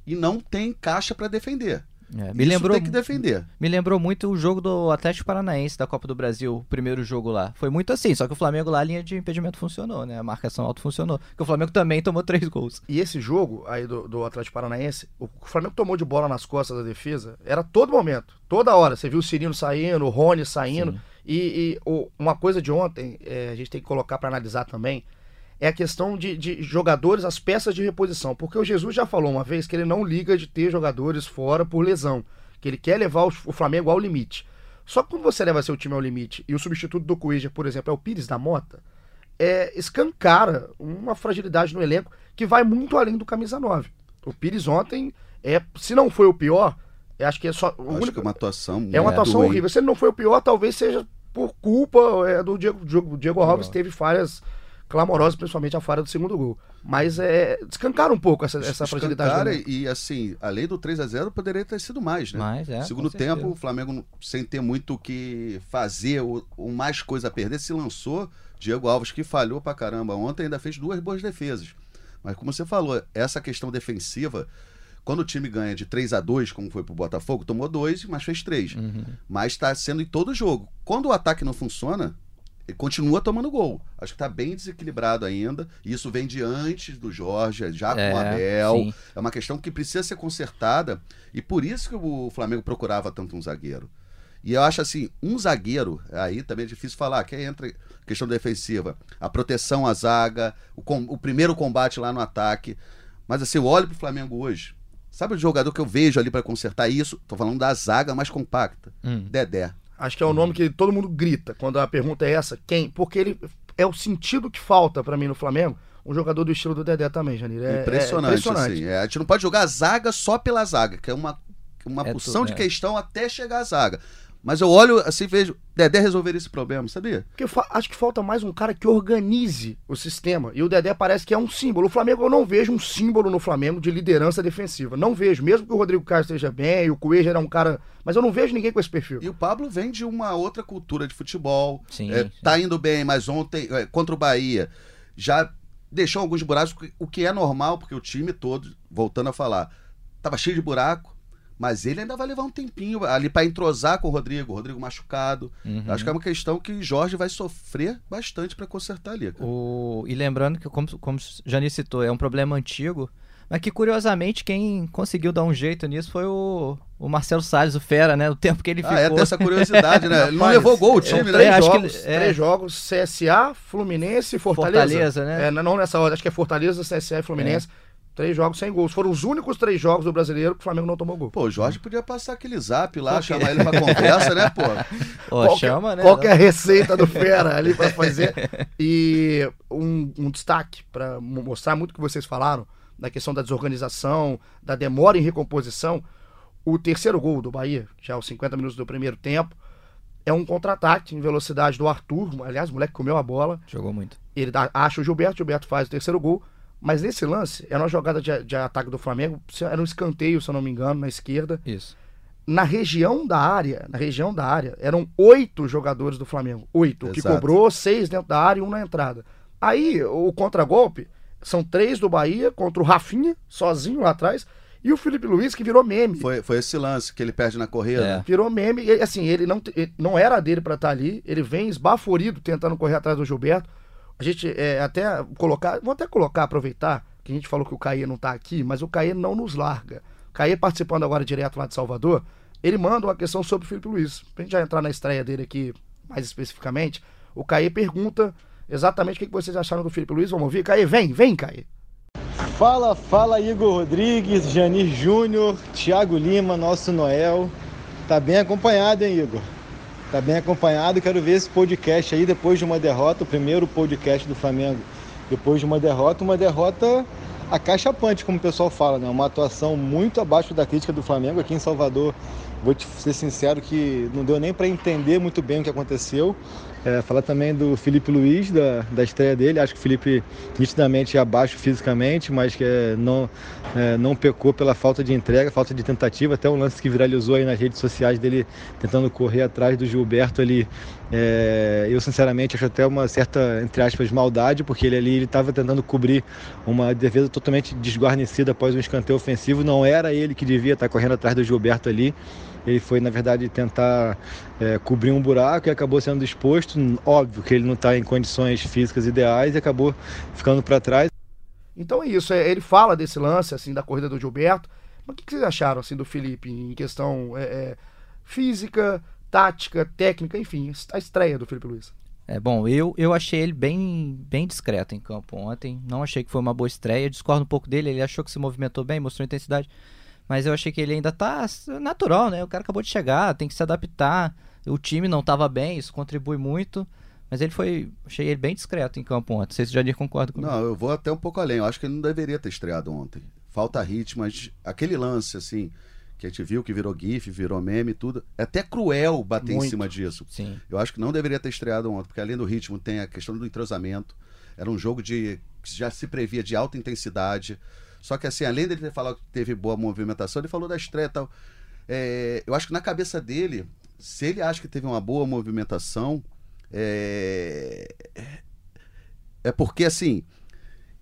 [0.05, 1.83] e não tem caixa para defender.
[2.15, 3.43] É, me Isso lembrou tem que defender.
[3.59, 7.31] Me lembrou muito o jogo do Atlético Paranaense da Copa do Brasil, o primeiro jogo
[7.31, 7.53] lá.
[7.55, 10.19] Foi muito assim, só que o Flamengo lá, a linha de impedimento funcionou, né?
[10.19, 11.17] A marcação alta funcionou.
[11.17, 12.83] Porque o Flamengo também tomou três gols.
[12.87, 16.77] E esse jogo aí do, do Atlético Paranaense, o Flamengo tomou de bola nas costas
[16.77, 18.95] da defesa, era todo momento, toda hora.
[18.95, 20.91] Você viu o Cirino saindo, o Rony saindo.
[20.91, 20.99] Sim.
[21.25, 25.03] E, e uma coisa de ontem, é, a gente tem que colocar para analisar também,
[25.59, 28.35] é a questão de, de jogadores, as peças de reposição.
[28.35, 31.65] Porque o Jesus já falou uma vez que ele não liga de ter jogadores fora
[31.65, 32.25] por lesão.
[32.59, 34.45] Que ele quer levar o, o Flamengo ao limite.
[34.85, 37.65] Só que quando você leva seu time ao limite e o substituto do Cueja, por
[37.65, 38.83] exemplo, é o Pires da Mota,
[39.39, 43.89] é, escancara uma fragilidade no elenco que vai muito além do camisa 9.
[44.25, 46.75] O Pires ontem, é, se não foi o pior,
[47.19, 47.73] acho que é só.
[47.77, 49.47] o Acho único- que é uma atuação é uma muito atuação ruim.
[49.49, 49.69] horrível.
[49.69, 51.99] Se ele não foi o pior, talvez seja por culpa
[52.29, 54.41] é, do Diego, Diego, Diego Alves, teve falhas
[54.87, 56.57] clamorosas, principalmente a falha do segundo gol.
[56.83, 59.49] Mas é, descancara um pouco essa, essa fragilidade.
[59.49, 59.69] elenco.
[59.69, 62.39] e assim, além do 3 a 0 poderia ter sido mais, né?
[62.39, 63.35] Mas, é, Segundo com certeza.
[63.35, 67.59] tempo, o Flamengo, sem ter muito o que fazer, o, o mais coisa a perder,
[67.59, 68.29] se lançou.
[68.59, 71.73] Diego Alves, que falhou pra caramba ontem, ainda fez duas boas defesas.
[72.23, 74.47] Mas como você falou, essa questão defensiva,
[75.05, 78.23] quando o time ganha de 3 a 2 como foi pro Botafogo, tomou dois, mas
[78.23, 78.73] fez três.
[78.75, 79.03] Uhum.
[79.27, 80.67] Mas tá sendo em todo jogo.
[80.85, 82.15] Quando o ataque não funciona,
[82.67, 83.81] ele continua tomando gol.
[83.97, 85.67] Acho que tá bem desequilibrado ainda.
[85.83, 88.75] E isso vem de antes do Jorge, já com o É, Abel.
[88.77, 88.93] sim.
[89.15, 91.01] É uma questão que precisa ser consertada
[91.33, 93.89] e por isso que o Flamengo procurava tanto um zagueiro.
[94.45, 97.73] E eu acho assim, um zagueiro, aí também é difícil falar, que entra
[98.05, 102.77] questão defensiva, a proteção à zaga, o, com- o primeiro combate lá no ataque.
[103.25, 104.75] Mas assim, eu olho pro Flamengo hoje,
[105.15, 107.19] sabe o jogador que eu vejo ali para consertar isso?
[107.27, 109.25] Tô falando da zaga mais compacta, Hum.
[109.29, 109.71] Dedé.
[109.97, 112.57] Acho que é o nome que todo mundo grita quando a pergunta é essa.
[112.67, 112.89] Quem?
[112.89, 113.39] Porque ele
[113.77, 115.77] é o sentido que falta pra mim no Flamengo.
[116.05, 117.63] Um jogador do estilo do Dedé também, Janir.
[117.63, 118.73] É, impressionante, é impressionante.
[118.73, 118.83] assim.
[118.83, 121.39] É, a gente não pode jogar a zaga só pela zaga, que é uma,
[121.85, 122.55] uma É porção tudo, de é.
[122.65, 123.99] questão até chegar à zaga.
[124.43, 127.25] Mas eu olho assim, vejo, Dedé resolver esse problema, sabia?
[127.29, 130.51] Porque acho que falta mais um cara que organize o sistema.
[130.53, 131.87] E o Dedé parece que é um símbolo.
[131.87, 134.97] O Flamengo, eu não vejo um símbolo no Flamengo de liderança defensiva.
[134.97, 135.41] Não vejo.
[135.41, 137.79] Mesmo que o Rodrigo Caio esteja bem, o Coelho era um cara.
[138.03, 139.19] Mas eu não vejo ninguém com esse perfil.
[139.21, 141.81] E o Pablo vem de uma outra cultura de futebol.
[141.89, 142.31] Sim, É, sim.
[142.43, 144.69] tá indo bem, mas ontem, é, contra o Bahia,
[145.15, 145.49] já
[145.89, 149.69] deixou alguns buracos, o que é normal, porque o time todo, voltando a falar,
[150.21, 151.12] tava cheio de buraco,
[151.57, 154.79] mas ele ainda vai levar um tempinho ali para entrosar com o Rodrigo, o Rodrigo
[154.79, 155.51] machucado.
[155.63, 155.83] Uhum.
[155.87, 159.31] Acho que é uma questão que Jorge vai sofrer bastante para consertar ali.
[159.31, 159.45] cara.
[159.45, 160.03] O...
[160.07, 163.09] E lembrando que, como, como o Jani citou, é um problema antigo,
[163.49, 167.79] mas que curiosamente quem conseguiu dar um jeito nisso foi o, o Marcelo Salles, o
[167.79, 168.29] Fera, né?
[168.29, 168.97] O tempo que ele Ah, ficou.
[169.03, 170.27] é, tem essa curiosidade, né?
[170.29, 171.49] Ele não levou gol o é, time, três né?
[171.49, 172.19] acho que jogos, ele- é.
[172.19, 174.81] três jogos, CSA, Fluminense e Fortaleza.
[174.87, 175.47] Fortaleza, né?
[175.47, 177.67] É, não nessa ordem, acho que é Fortaleza, CSA e Fluminense.
[178.15, 178.91] Três jogos sem gols.
[178.91, 181.31] Foram os únicos três jogos do brasileiro que o Flamengo não tomou gol.
[181.31, 183.25] Pô, o Jorge podia passar aquele zap lá, Por quê?
[183.27, 184.61] chamar ele pra conversa, né, pô?
[185.35, 186.03] Ó, Qual que- chama, né?
[186.03, 188.33] Qual que é a receita do Fera ali pra fazer?
[188.79, 192.67] E um, um destaque pra mo- mostrar muito o que vocês falaram
[192.99, 196.03] da questão da desorganização, da demora em recomposição.
[196.63, 199.55] O terceiro gol do Bahia, já aos 50 minutos do primeiro tempo,
[200.25, 202.29] é um contra-ataque em velocidade do Arthur.
[202.45, 203.59] Aliás, o moleque comeu a bola.
[203.67, 204.17] Jogou muito.
[204.35, 206.43] Ele dá- acha o Gilberto, o Gilberto faz o terceiro gol.
[206.83, 210.49] Mas nesse lance, era uma jogada de, de ataque do Flamengo, era um escanteio, se
[210.49, 211.95] eu não me engano, na esquerda Isso.
[212.45, 216.67] na região da área, na região da área, eram oito jogadores do Flamengo.
[216.73, 217.07] Oito.
[217.07, 217.35] O que Exato.
[217.35, 219.23] cobrou seis dentro da área e um na entrada.
[219.61, 221.07] Aí, o contragolpe,
[221.41, 224.45] são três do Bahia contra o Rafinha, sozinho lá atrás,
[224.83, 226.19] e o Felipe Luiz, que virou meme.
[226.19, 228.05] Foi, foi esse lance que ele perde na corrida.
[228.05, 228.23] É.
[228.27, 228.83] Virou meme.
[228.83, 231.23] E, assim, ele não, ele- não era dele pra estar ali.
[231.25, 233.69] Ele vem esbaforido tentando correr atrás do Gilberto.
[234.19, 235.79] A gente é, até colocar.
[235.81, 238.81] Vou até colocar, aproveitar, que a gente falou que o Caê não tá aqui, mas
[238.81, 240.01] o Caê não nos larga.
[240.29, 242.23] O Caê participando agora direto lá de Salvador,
[242.61, 244.23] ele manda uma questão sobre o Felipe Luiz.
[244.33, 245.73] Pra gente já entrar na estreia dele aqui
[246.07, 247.03] mais especificamente,
[247.35, 248.33] o Caê pergunta
[248.69, 250.31] exatamente o que que vocês acharam do Felipe Luiz.
[250.31, 250.63] Vamos ouvir?
[250.63, 251.65] Caê, vem, vem, Caê.
[252.57, 257.49] Fala, fala Igor Rodrigues, Janir Júnior, Thiago Lima, nosso Noel.
[258.07, 259.41] Tá bem acompanhado, hein, Igor?
[260.13, 261.01] Tá bem acompanhado.
[261.01, 264.77] Quero ver esse podcast aí depois de uma derrota, o primeiro podcast do Flamengo
[265.27, 267.03] depois de uma derrota, uma derrota
[267.49, 269.09] acachapante, como o pessoal fala, né?
[269.09, 272.13] Uma atuação muito abaixo da crítica do Flamengo aqui em Salvador.
[272.63, 276.35] Vou te ser sincero que não deu nem para entender muito bem o que aconteceu.
[276.85, 279.57] É, falar também do Felipe Luiz, da, da estreia dele.
[279.57, 280.21] Acho que o Felipe
[280.59, 283.29] nitidamente é abaixo fisicamente, mas que é, não,
[283.73, 286.33] é, não pecou pela falta de entrega, falta de tentativa.
[286.33, 288.45] Até um lance que viralizou aí nas redes sociais dele
[288.81, 290.67] tentando correr atrás do Gilberto ali.
[291.09, 295.81] É, eu, sinceramente, acho até uma certa, entre aspas, maldade, porque ele ali estava tentando
[295.81, 296.21] cobrir
[296.67, 299.63] uma defesa totalmente desguarnecida após um escanteio ofensivo.
[299.63, 302.13] Não era ele que devia estar correndo atrás do Gilberto ali.
[302.65, 304.17] Ele foi, na verdade, tentar
[304.59, 306.79] é, cobrir um buraco e acabou sendo exposto.
[307.05, 309.93] Óbvio que ele não está em condições físicas ideais e acabou
[310.33, 311.09] ficando para trás.
[311.75, 314.69] Então é isso, é, ele fala desse lance, assim, da corrida do Gilberto.
[315.05, 317.77] Mas o que, que vocês acharam, assim, do Felipe em questão é, é,
[318.23, 321.91] física, tática, técnica, enfim, a estreia do Felipe Luiz.
[322.25, 325.81] É bom, eu, eu achei ele bem, bem discreto em campo ontem.
[325.85, 327.09] Não achei que foi uma boa estreia.
[327.09, 327.89] discordo um pouco dele.
[327.89, 329.67] Ele achou que se movimentou bem, mostrou intensidade.
[330.27, 331.45] Mas eu achei que ele ainda tá
[331.81, 332.43] natural, né?
[332.43, 334.35] O cara acabou de chegar, tem que se adaptar.
[334.65, 336.87] O time não estava bem, isso contribui muito.
[337.29, 337.91] Mas ele foi.
[338.05, 339.49] Achei ele bem discreto em campo ontem.
[339.49, 340.51] Não sei se o Jadir concorda comigo.
[340.51, 341.57] Não, eu vou até um pouco além.
[341.57, 343.23] Eu acho que ele não deveria ter estreado ontem.
[343.49, 344.23] Falta ritmo,
[344.63, 345.71] aquele lance, assim,
[346.17, 348.23] que a gente viu que virou GIF, virou meme tudo.
[348.37, 349.65] É até cruel bater Muito.
[349.65, 350.25] em cima disso.
[350.29, 350.59] Sim.
[350.69, 353.37] Eu acho que não deveria ter estreado ontem, porque além do ritmo tem a questão
[353.37, 354.15] do entrosamento.
[354.55, 357.59] Era um jogo de que já se previa de alta intensidade.
[358.03, 361.05] Só que assim, além dele ter falado que teve boa movimentação, ele falou da estreia
[361.05, 361.31] e tal.
[361.87, 363.65] É, eu acho que na cabeça dele,
[363.97, 366.21] se ele acha que teve uma boa movimentação,
[366.69, 367.95] é,
[369.41, 370.21] é porque assim,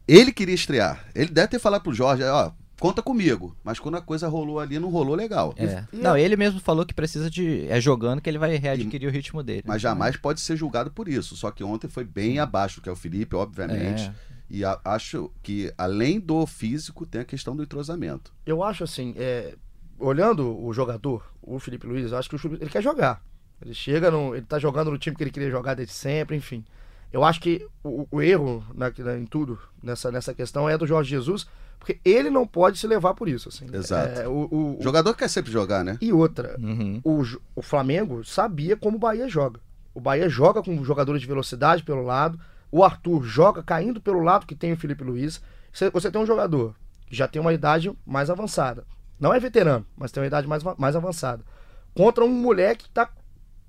[0.08, 1.04] ele queria estrear.
[1.16, 3.58] Ele deve ter falado pro Jorge, ó, conta comigo.
[3.64, 5.56] Mas quando a coisa rolou ali, não rolou legal.
[5.58, 5.84] É.
[5.92, 7.66] E, não, ele mesmo falou que precisa de.
[7.68, 9.64] É jogando que ele vai readquirir e, o ritmo dele.
[9.66, 11.36] Mas jamais pode ser julgado por isso.
[11.36, 14.04] Só que ontem foi bem abaixo do que é o Felipe, obviamente.
[14.04, 14.14] É.
[14.52, 18.34] E a, acho que, além do físico, tem a questão do entrosamento.
[18.46, 19.56] Eu acho assim, é,
[19.98, 23.24] olhando o jogador, o Felipe Luiz, eu acho que o Felipe, ele quer jogar.
[23.62, 26.66] Ele chega, no, ele tá jogando no time que ele queria jogar desde sempre, enfim.
[27.14, 30.86] Eu acho que o, o erro na, na, em tudo, nessa, nessa questão, é do
[30.86, 31.48] Jorge Jesus,
[31.80, 33.48] porque ele não pode se levar por isso.
[33.48, 33.68] Assim.
[33.72, 34.20] Exato.
[34.20, 35.98] É, o, o, o, jogador quer sempre jogar, né?
[36.02, 37.00] E outra, uhum.
[37.04, 37.24] o,
[37.56, 39.60] o Flamengo sabia como o Bahia joga.
[39.94, 42.40] O Bahia joga com jogadores de velocidade pelo lado,
[42.72, 45.42] o Arthur joga caindo pelo lado que tem o Felipe Luiz.
[45.94, 48.86] Você tem um jogador que já tem uma idade mais avançada.
[49.20, 51.44] Não é veterano, mas tem uma idade mais, mais avançada.
[51.94, 53.10] Contra um moleque que tá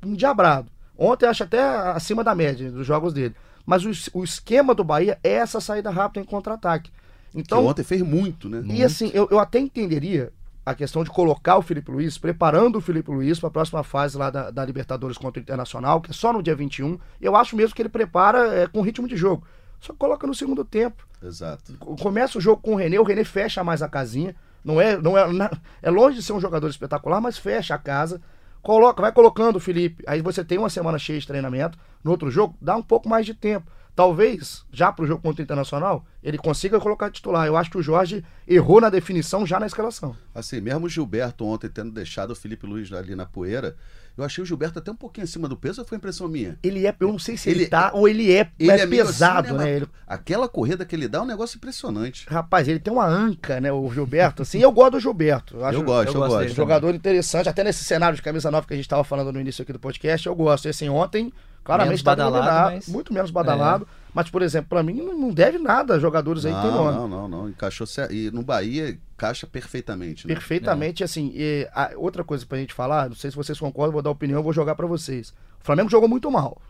[0.02, 0.70] endiabrado.
[0.96, 3.34] Ontem acho até acima da média dos jogos dele.
[3.66, 6.90] Mas o, o esquema do Bahia é essa saída rápida em contra-ataque.
[7.34, 8.62] Então, que ontem fez muito, né?
[8.66, 10.32] E assim, eu, eu até entenderia
[10.64, 14.16] a questão de colocar o Felipe Luiz, preparando o Felipe Luiz para a próxima fase
[14.16, 16.98] lá da, da, Libertadores contra o Internacional, que é só no dia 21.
[17.20, 19.44] Eu acho mesmo que ele prepara é, com ritmo de jogo.
[19.80, 21.04] Só coloca no segundo tempo.
[21.20, 21.76] Exato.
[22.00, 24.36] Começa o jogo com o René, o René fecha mais a casinha.
[24.64, 25.26] Não é, não é,
[25.82, 28.20] é longe de ser um jogador espetacular, mas fecha a casa.
[28.62, 30.04] Coloca, vai colocando o Felipe.
[30.06, 31.76] Aí você tem uma semana cheia de treinamento.
[32.04, 33.68] No outro jogo, dá um pouco mais de tempo.
[33.94, 37.46] Talvez, já para o jogo contra o Internacional, ele consiga colocar titular.
[37.46, 40.16] Eu acho que o Jorge errou na definição já na escalação.
[40.34, 43.76] Assim, mesmo o Gilberto ontem tendo deixado o Felipe Luiz ali na poeira,
[44.16, 46.58] eu achei o Gilberto até um pouquinho acima do peso, ou foi impressão minha?
[46.62, 48.86] Ele é, eu não sei se ele, ele tá, ou ele é, ele é, é
[48.86, 49.64] pesado, assim, né?
[49.64, 49.76] né?
[49.76, 49.88] Ele...
[50.06, 52.26] Aquela corrida que ele dá é um negócio impressionante.
[52.28, 55.56] Rapaz, ele tem uma anca, né, o Gilberto, assim, eu gosto do Gilberto.
[55.56, 56.48] Eu, acho, eu gosto, eu, eu gosto.
[56.54, 59.62] Jogador interessante, até nesse cenário de camisa nova que a gente estava falando no início
[59.62, 60.66] aqui do podcast, eu gosto.
[60.66, 61.32] E assim, ontem,
[61.64, 62.88] claramente, menos badalado, mas...
[62.88, 63.88] muito menos badalado.
[63.98, 64.02] É.
[64.14, 66.98] Mas, por exemplo, para mim não deve nada a jogadores aí não, que tem nome.
[66.98, 67.48] Não, não, não.
[67.48, 70.26] Encaixou E no Bahia encaixa perfeitamente.
[70.26, 70.34] Né?
[70.34, 71.04] Perfeitamente, é.
[71.04, 71.34] assim.
[71.72, 74.52] A, outra coisa pra gente falar, não sei se vocês concordam, vou dar opinião, vou
[74.52, 75.30] jogar para vocês.
[75.60, 76.60] O Flamengo jogou muito mal.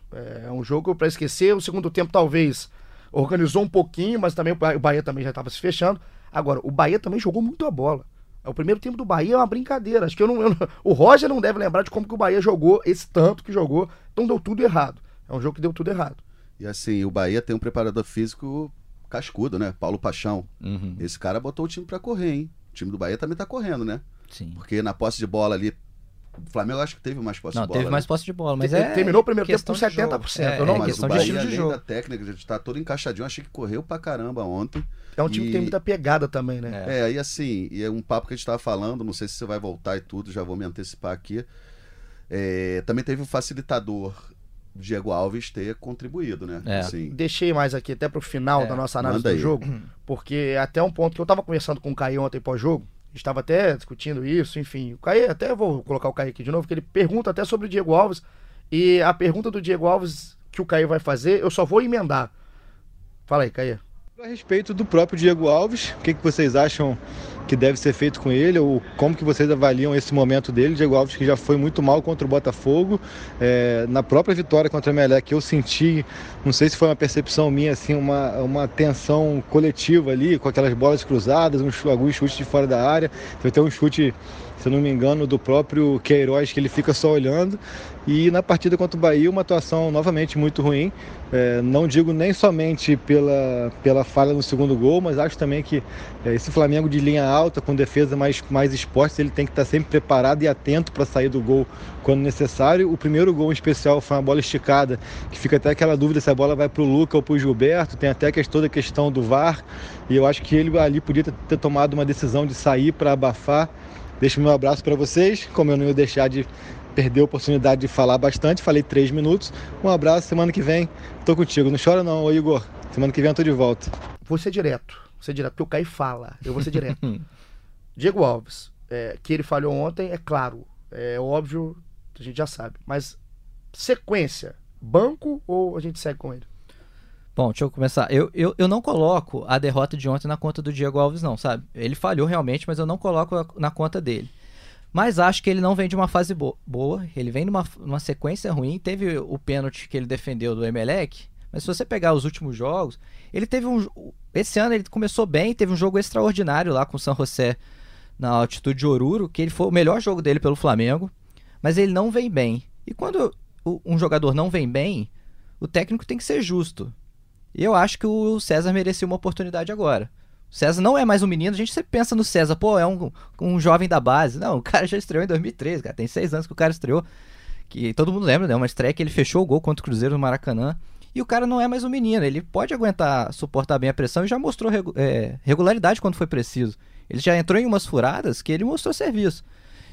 [0.46, 1.56] É um jogo para esquecer.
[1.56, 2.70] O segundo tempo, talvez,
[3.10, 6.00] organizou um pouquinho, mas também o Bahia também já estava se fechando.
[6.30, 8.04] Agora, o Bahia também jogou muito a bola.
[8.44, 10.06] O primeiro tempo do Bahia é uma brincadeira.
[10.06, 12.40] Acho que eu não, eu o Roger não deve lembrar de como que o Bahia
[12.40, 13.88] jogou esse tanto que jogou.
[14.12, 15.00] Então deu tudo errado.
[15.28, 16.16] É um jogo que deu tudo errado.
[16.58, 18.72] E assim, o Bahia tem um preparador físico
[19.08, 19.74] cascudo, né?
[19.78, 20.46] Paulo Paixão.
[20.60, 20.96] Uhum.
[20.98, 22.50] Esse cara botou o time para correr, hein?
[22.72, 24.00] O time do Bahia também tá correndo, né?
[24.30, 24.50] Sim.
[24.54, 25.76] Porque na posse de bola ali,
[26.38, 27.78] o Flamengo acho que teve mais posse não, de bola.
[27.78, 27.90] Teve né?
[27.90, 30.40] mais posse de bola, mas é terminou o primeiro tempo com 70%.
[30.40, 31.72] É, não, é mas questão o Bahia, de além de jogo.
[31.72, 33.26] da técnica, a gente tá todo encaixadinho.
[33.26, 34.82] Achei que correu pra caramba ontem.
[35.16, 35.48] É um time e...
[35.48, 36.84] que tem muita pegada também, né?
[36.86, 37.00] É.
[37.00, 39.34] é, e assim, e é um papo que a gente tava falando, não sei se
[39.34, 41.44] você vai voltar e tudo, já vou me antecipar aqui.
[42.30, 44.14] É, também teve um facilitador
[44.74, 46.62] Diego Alves ter contribuído, né?
[46.64, 46.78] É.
[46.78, 47.10] Assim.
[47.10, 48.66] Deixei mais aqui até pro final é.
[48.66, 49.66] da nossa análise do jogo,
[50.06, 53.76] porque até um ponto que eu tava conversando com o Caio ontem pós-jogo, estava até
[53.76, 54.94] discutindo isso, enfim.
[54.94, 57.66] O Caio, até vou colocar o Caio aqui de novo, que ele pergunta até sobre
[57.66, 58.22] o Diego Alves,
[58.70, 62.30] e a pergunta do Diego Alves que o Caio vai fazer, eu só vou emendar.
[63.26, 63.80] Fala aí, Caio.
[64.22, 66.96] A respeito do próprio Diego Alves, o que, que vocês acham
[67.48, 70.94] que deve ser feito com ele, ou como que vocês avaliam esse momento dele, Diego
[70.94, 73.00] Alves que já foi muito mal contra o Botafogo,
[73.40, 76.06] é, na própria vitória contra o Melec eu senti,
[76.44, 80.72] não sei se foi uma percepção minha, assim, uma, uma tensão coletiva ali, com aquelas
[80.72, 84.14] bolas cruzadas, alguns chutes de fora da área, foi até um chute
[84.62, 87.58] se não me engano, do próprio Queiroz, que ele fica só olhando.
[88.06, 90.92] E na partida contra o Bahia, uma atuação novamente muito ruim.
[91.32, 95.82] É, não digo nem somente pela, pela falha no segundo gol, mas acho também que
[96.24, 99.64] é, esse Flamengo de linha alta, com defesa mais, mais exposta, ele tem que estar
[99.64, 101.66] sempre preparado e atento para sair do gol
[102.04, 102.92] quando necessário.
[102.92, 104.98] O primeiro gol em especial foi uma bola esticada,
[105.30, 107.38] que fica até aquela dúvida se a bola vai para o Luca ou para o
[107.38, 107.96] Gilberto.
[107.96, 109.64] Tem até toda a questão do VAR.
[110.08, 113.68] E eu acho que ele ali podia ter tomado uma decisão de sair para abafar
[114.22, 116.46] Deixo meu abraço para vocês, como eu não ia deixar de
[116.94, 118.62] perder a oportunidade de falar bastante.
[118.62, 119.52] Falei três minutos.
[119.82, 120.88] Um abraço, semana que vem
[121.26, 121.68] tô contigo.
[121.68, 122.64] Não chora não, ô Igor.
[122.92, 123.90] Semana que vem eu tô de volta.
[124.22, 124.94] Vou ser direto.
[125.14, 126.38] Vou ser direto, porque o Caio fala.
[126.44, 127.00] Eu vou ser direto.
[127.96, 130.64] Diego Alves, é, que ele falhou ontem, é claro.
[130.92, 131.76] É óbvio,
[132.16, 132.76] a gente já sabe.
[132.86, 133.18] Mas
[133.72, 136.44] sequência, banco ou a gente segue com ele?
[137.34, 138.12] Bom, deixa eu começar.
[138.12, 141.36] Eu, eu, eu não coloco a derrota de ontem na conta do Diego Alves, não,
[141.36, 141.64] sabe?
[141.74, 144.30] Ele falhou realmente, mas eu não coloco na conta dele.
[144.92, 147.08] Mas acho que ele não vem de uma fase bo boa.
[147.16, 148.78] Ele vem numa, numa sequência ruim.
[148.78, 151.24] Teve o pênalti que ele defendeu do Emelec.
[151.50, 152.98] Mas se você pegar os últimos jogos,
[153.32, 153.86] ele teve um.
[154.34, 157.56] Esse ano ele começou bem, teve um jogo extraordinário lá com o San José
[158.18, 161.10] na altitude de Oruro, que ele foi o melhor jogo dele pelo Flamengo.
[161.62, 162.62] Mas ele não vem bem.
[162.86, 163.34] E quando
[163.84, 165.08] um jogador não vem bem,
[165.58, 166.92] o técnico tem que ser justo.
[167.54, 170.10] E eu acho que o César merecia uma oportunidade agora.
[170.50, 172.86] O César não é mais um menino, a gente sempre pensa no César, pô, é
[172.86, 173.10] um,
[173.40, 174.38] um jovem da base.
[174.38, 177.04] Não, o cara já estreou em 2013, cara, tem seis anos que o cara estreou.
[177.68, 178.54] Que todo mundo lembra, né?
[178.54, 180.76] Uma estreia que ele fechou o gol contra o Cruzeiro no Maracanã.
[181.14, 184.24] E o cara não é mais um menino, ele pode aguentar, suportar bem a pressão
[184.24, 186.76] e já mostrou é, regularidade quando foi preciso.
[187.08, 189.44] Ele já entrou em umas furadas que ele mostrou serviço.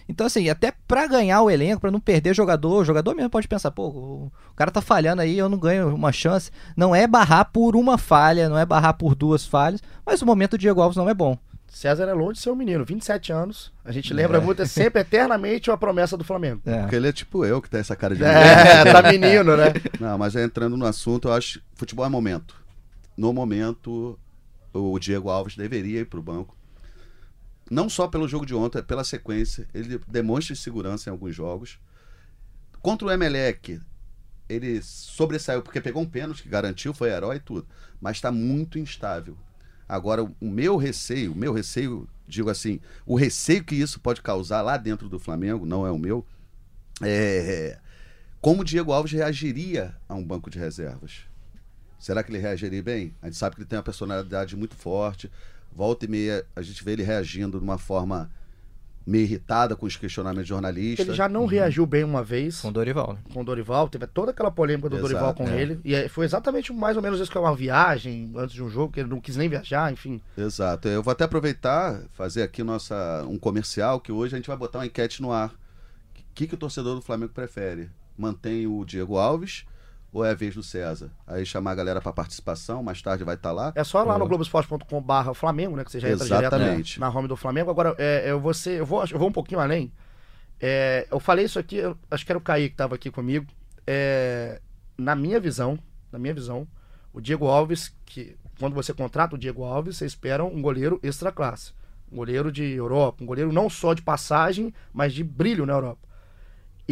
[0.10, 3.48] Então, assim, até para ganhar o elenco, para não perder jogador, o jogador mesmo pode
[3.48, 6.50] pensar, pô, o cara tá falhando aí, eu não ganho uma chance.
[6.76, 10.52] Não é barrar por uma falha, não é barrar por duas falhas, mas o momento
[10.52, 11.38] do Diego Alves não é bom.
[11.68, 13.72] César é longe de ser um menino, 27 anos.
[13.86, 14.42] A gente lembra é.
[14.42, 16.62] muito, é sempre eternamente uma promessa do Flamengo.
[16.66, 16.80] É.
[16.80, 18.40] Porque ele é tipo eu, que tem essa cara de menino.
[18.40, 19.74] É, tá menino, né?
[20.02, 22.56] Não, mas entrando no assunto, eu acho que futebol é momento.
[23.16, 24.18] No momento,
[24.74, 26.58] o Diego Alves deveria ir pro banco
[27.70, 29.68] não só pelo jogo de ontem, pela sequência.
[29.74, 31.80] Ele demonstra segurança em alguns jogos.
[32.82, 33.80] Contra o Emelec,
[34.48, 37.68] ele sobressaiu porque pegou um pênalti que garantiu, foi herói e tudo.
[38.02, 39.38] Mas está muito instável.
[39.88, 44.62] Agora, o meu receio, o meu receio, digo assim, o receio que isso pode causar
[44.62, 46.26] lá dentro do Flamengo, não é o meu,
[47.02, 47.80] é
[48.42, 51.28] como o Diego Alves reagiria a um banco de reservas.
[52.00, 53.14] Será que ele reagiria bem?
[53.22, 55.30] A gente sabe que ele tem uma personalidade muito forte,
[55.72, 58.32] volta e meia a gente vê ele reagindo de uma forma
[59.06, 61.08] meio irritada com os questionamentos jornalistas.
[61.08, 61.48] Ele já não uhum.
[61.48, 62.62] reagiu bem uma vez.
[62.62, 63.14] Com o Dorival.
[63.14, 63.20] Né?
[63.34, 63.90] Com o Dorival.
[63.90, 65.62] Teve toda aquela polêmica do Exato, Dorival com é.
[65.62, 65.80] ele.
[65.84, 68.94] E foi exatamente mais ou menos isso que é uma viagem antes de um jogo,
[68.94, 70.22] que ele não quis nem viajar, enfim.
[70.38, 70.88] Exato.
[70.88, 74.80] Eu vou até aproveitar, fazer aqui nossa, um comercial, que hoje a gente vai botar
[74.80, 75.50] uma enquete no ar.
[75.50, 77.90] O que, que o torcedor do Flamengo prefere?
[78.16, 79.66] Mantém o Diego Alves
[80.12, 81.12] ou é a vez do César?
[81.28, 83.72] Aí chamar a galera para participação, mais tarde vai estar tá lá.
[83.76, 85.84] É só lá no globoesporte.com barra Flamengo, né?
[85.84, 86.96] Que você já entra Exatamente.
[86.96, 87.70] direto na home do Flamengo.
[87.70, 89.92] Agora, é, eu, vou ser, eu, vou, eu vou um pouquinho além.
[90.60, 93.46] É, eu falei isso aqui, eu, acho que era o Kaique que estava aqui comigo.
[93.86, 94.60] É,
[94.98, 95.78] na minha visão,
[96.12, 96.68] na minha visão,
[97.14, 101.32] o Diego Alves, que quando você contrata o Diego Alves, você espera um goleiro extra
[101.32, 101.72] classe.
[102.12, 106.09] Um goleiro de Europa, um goleiro não só de passagem, mas de brilho na Europa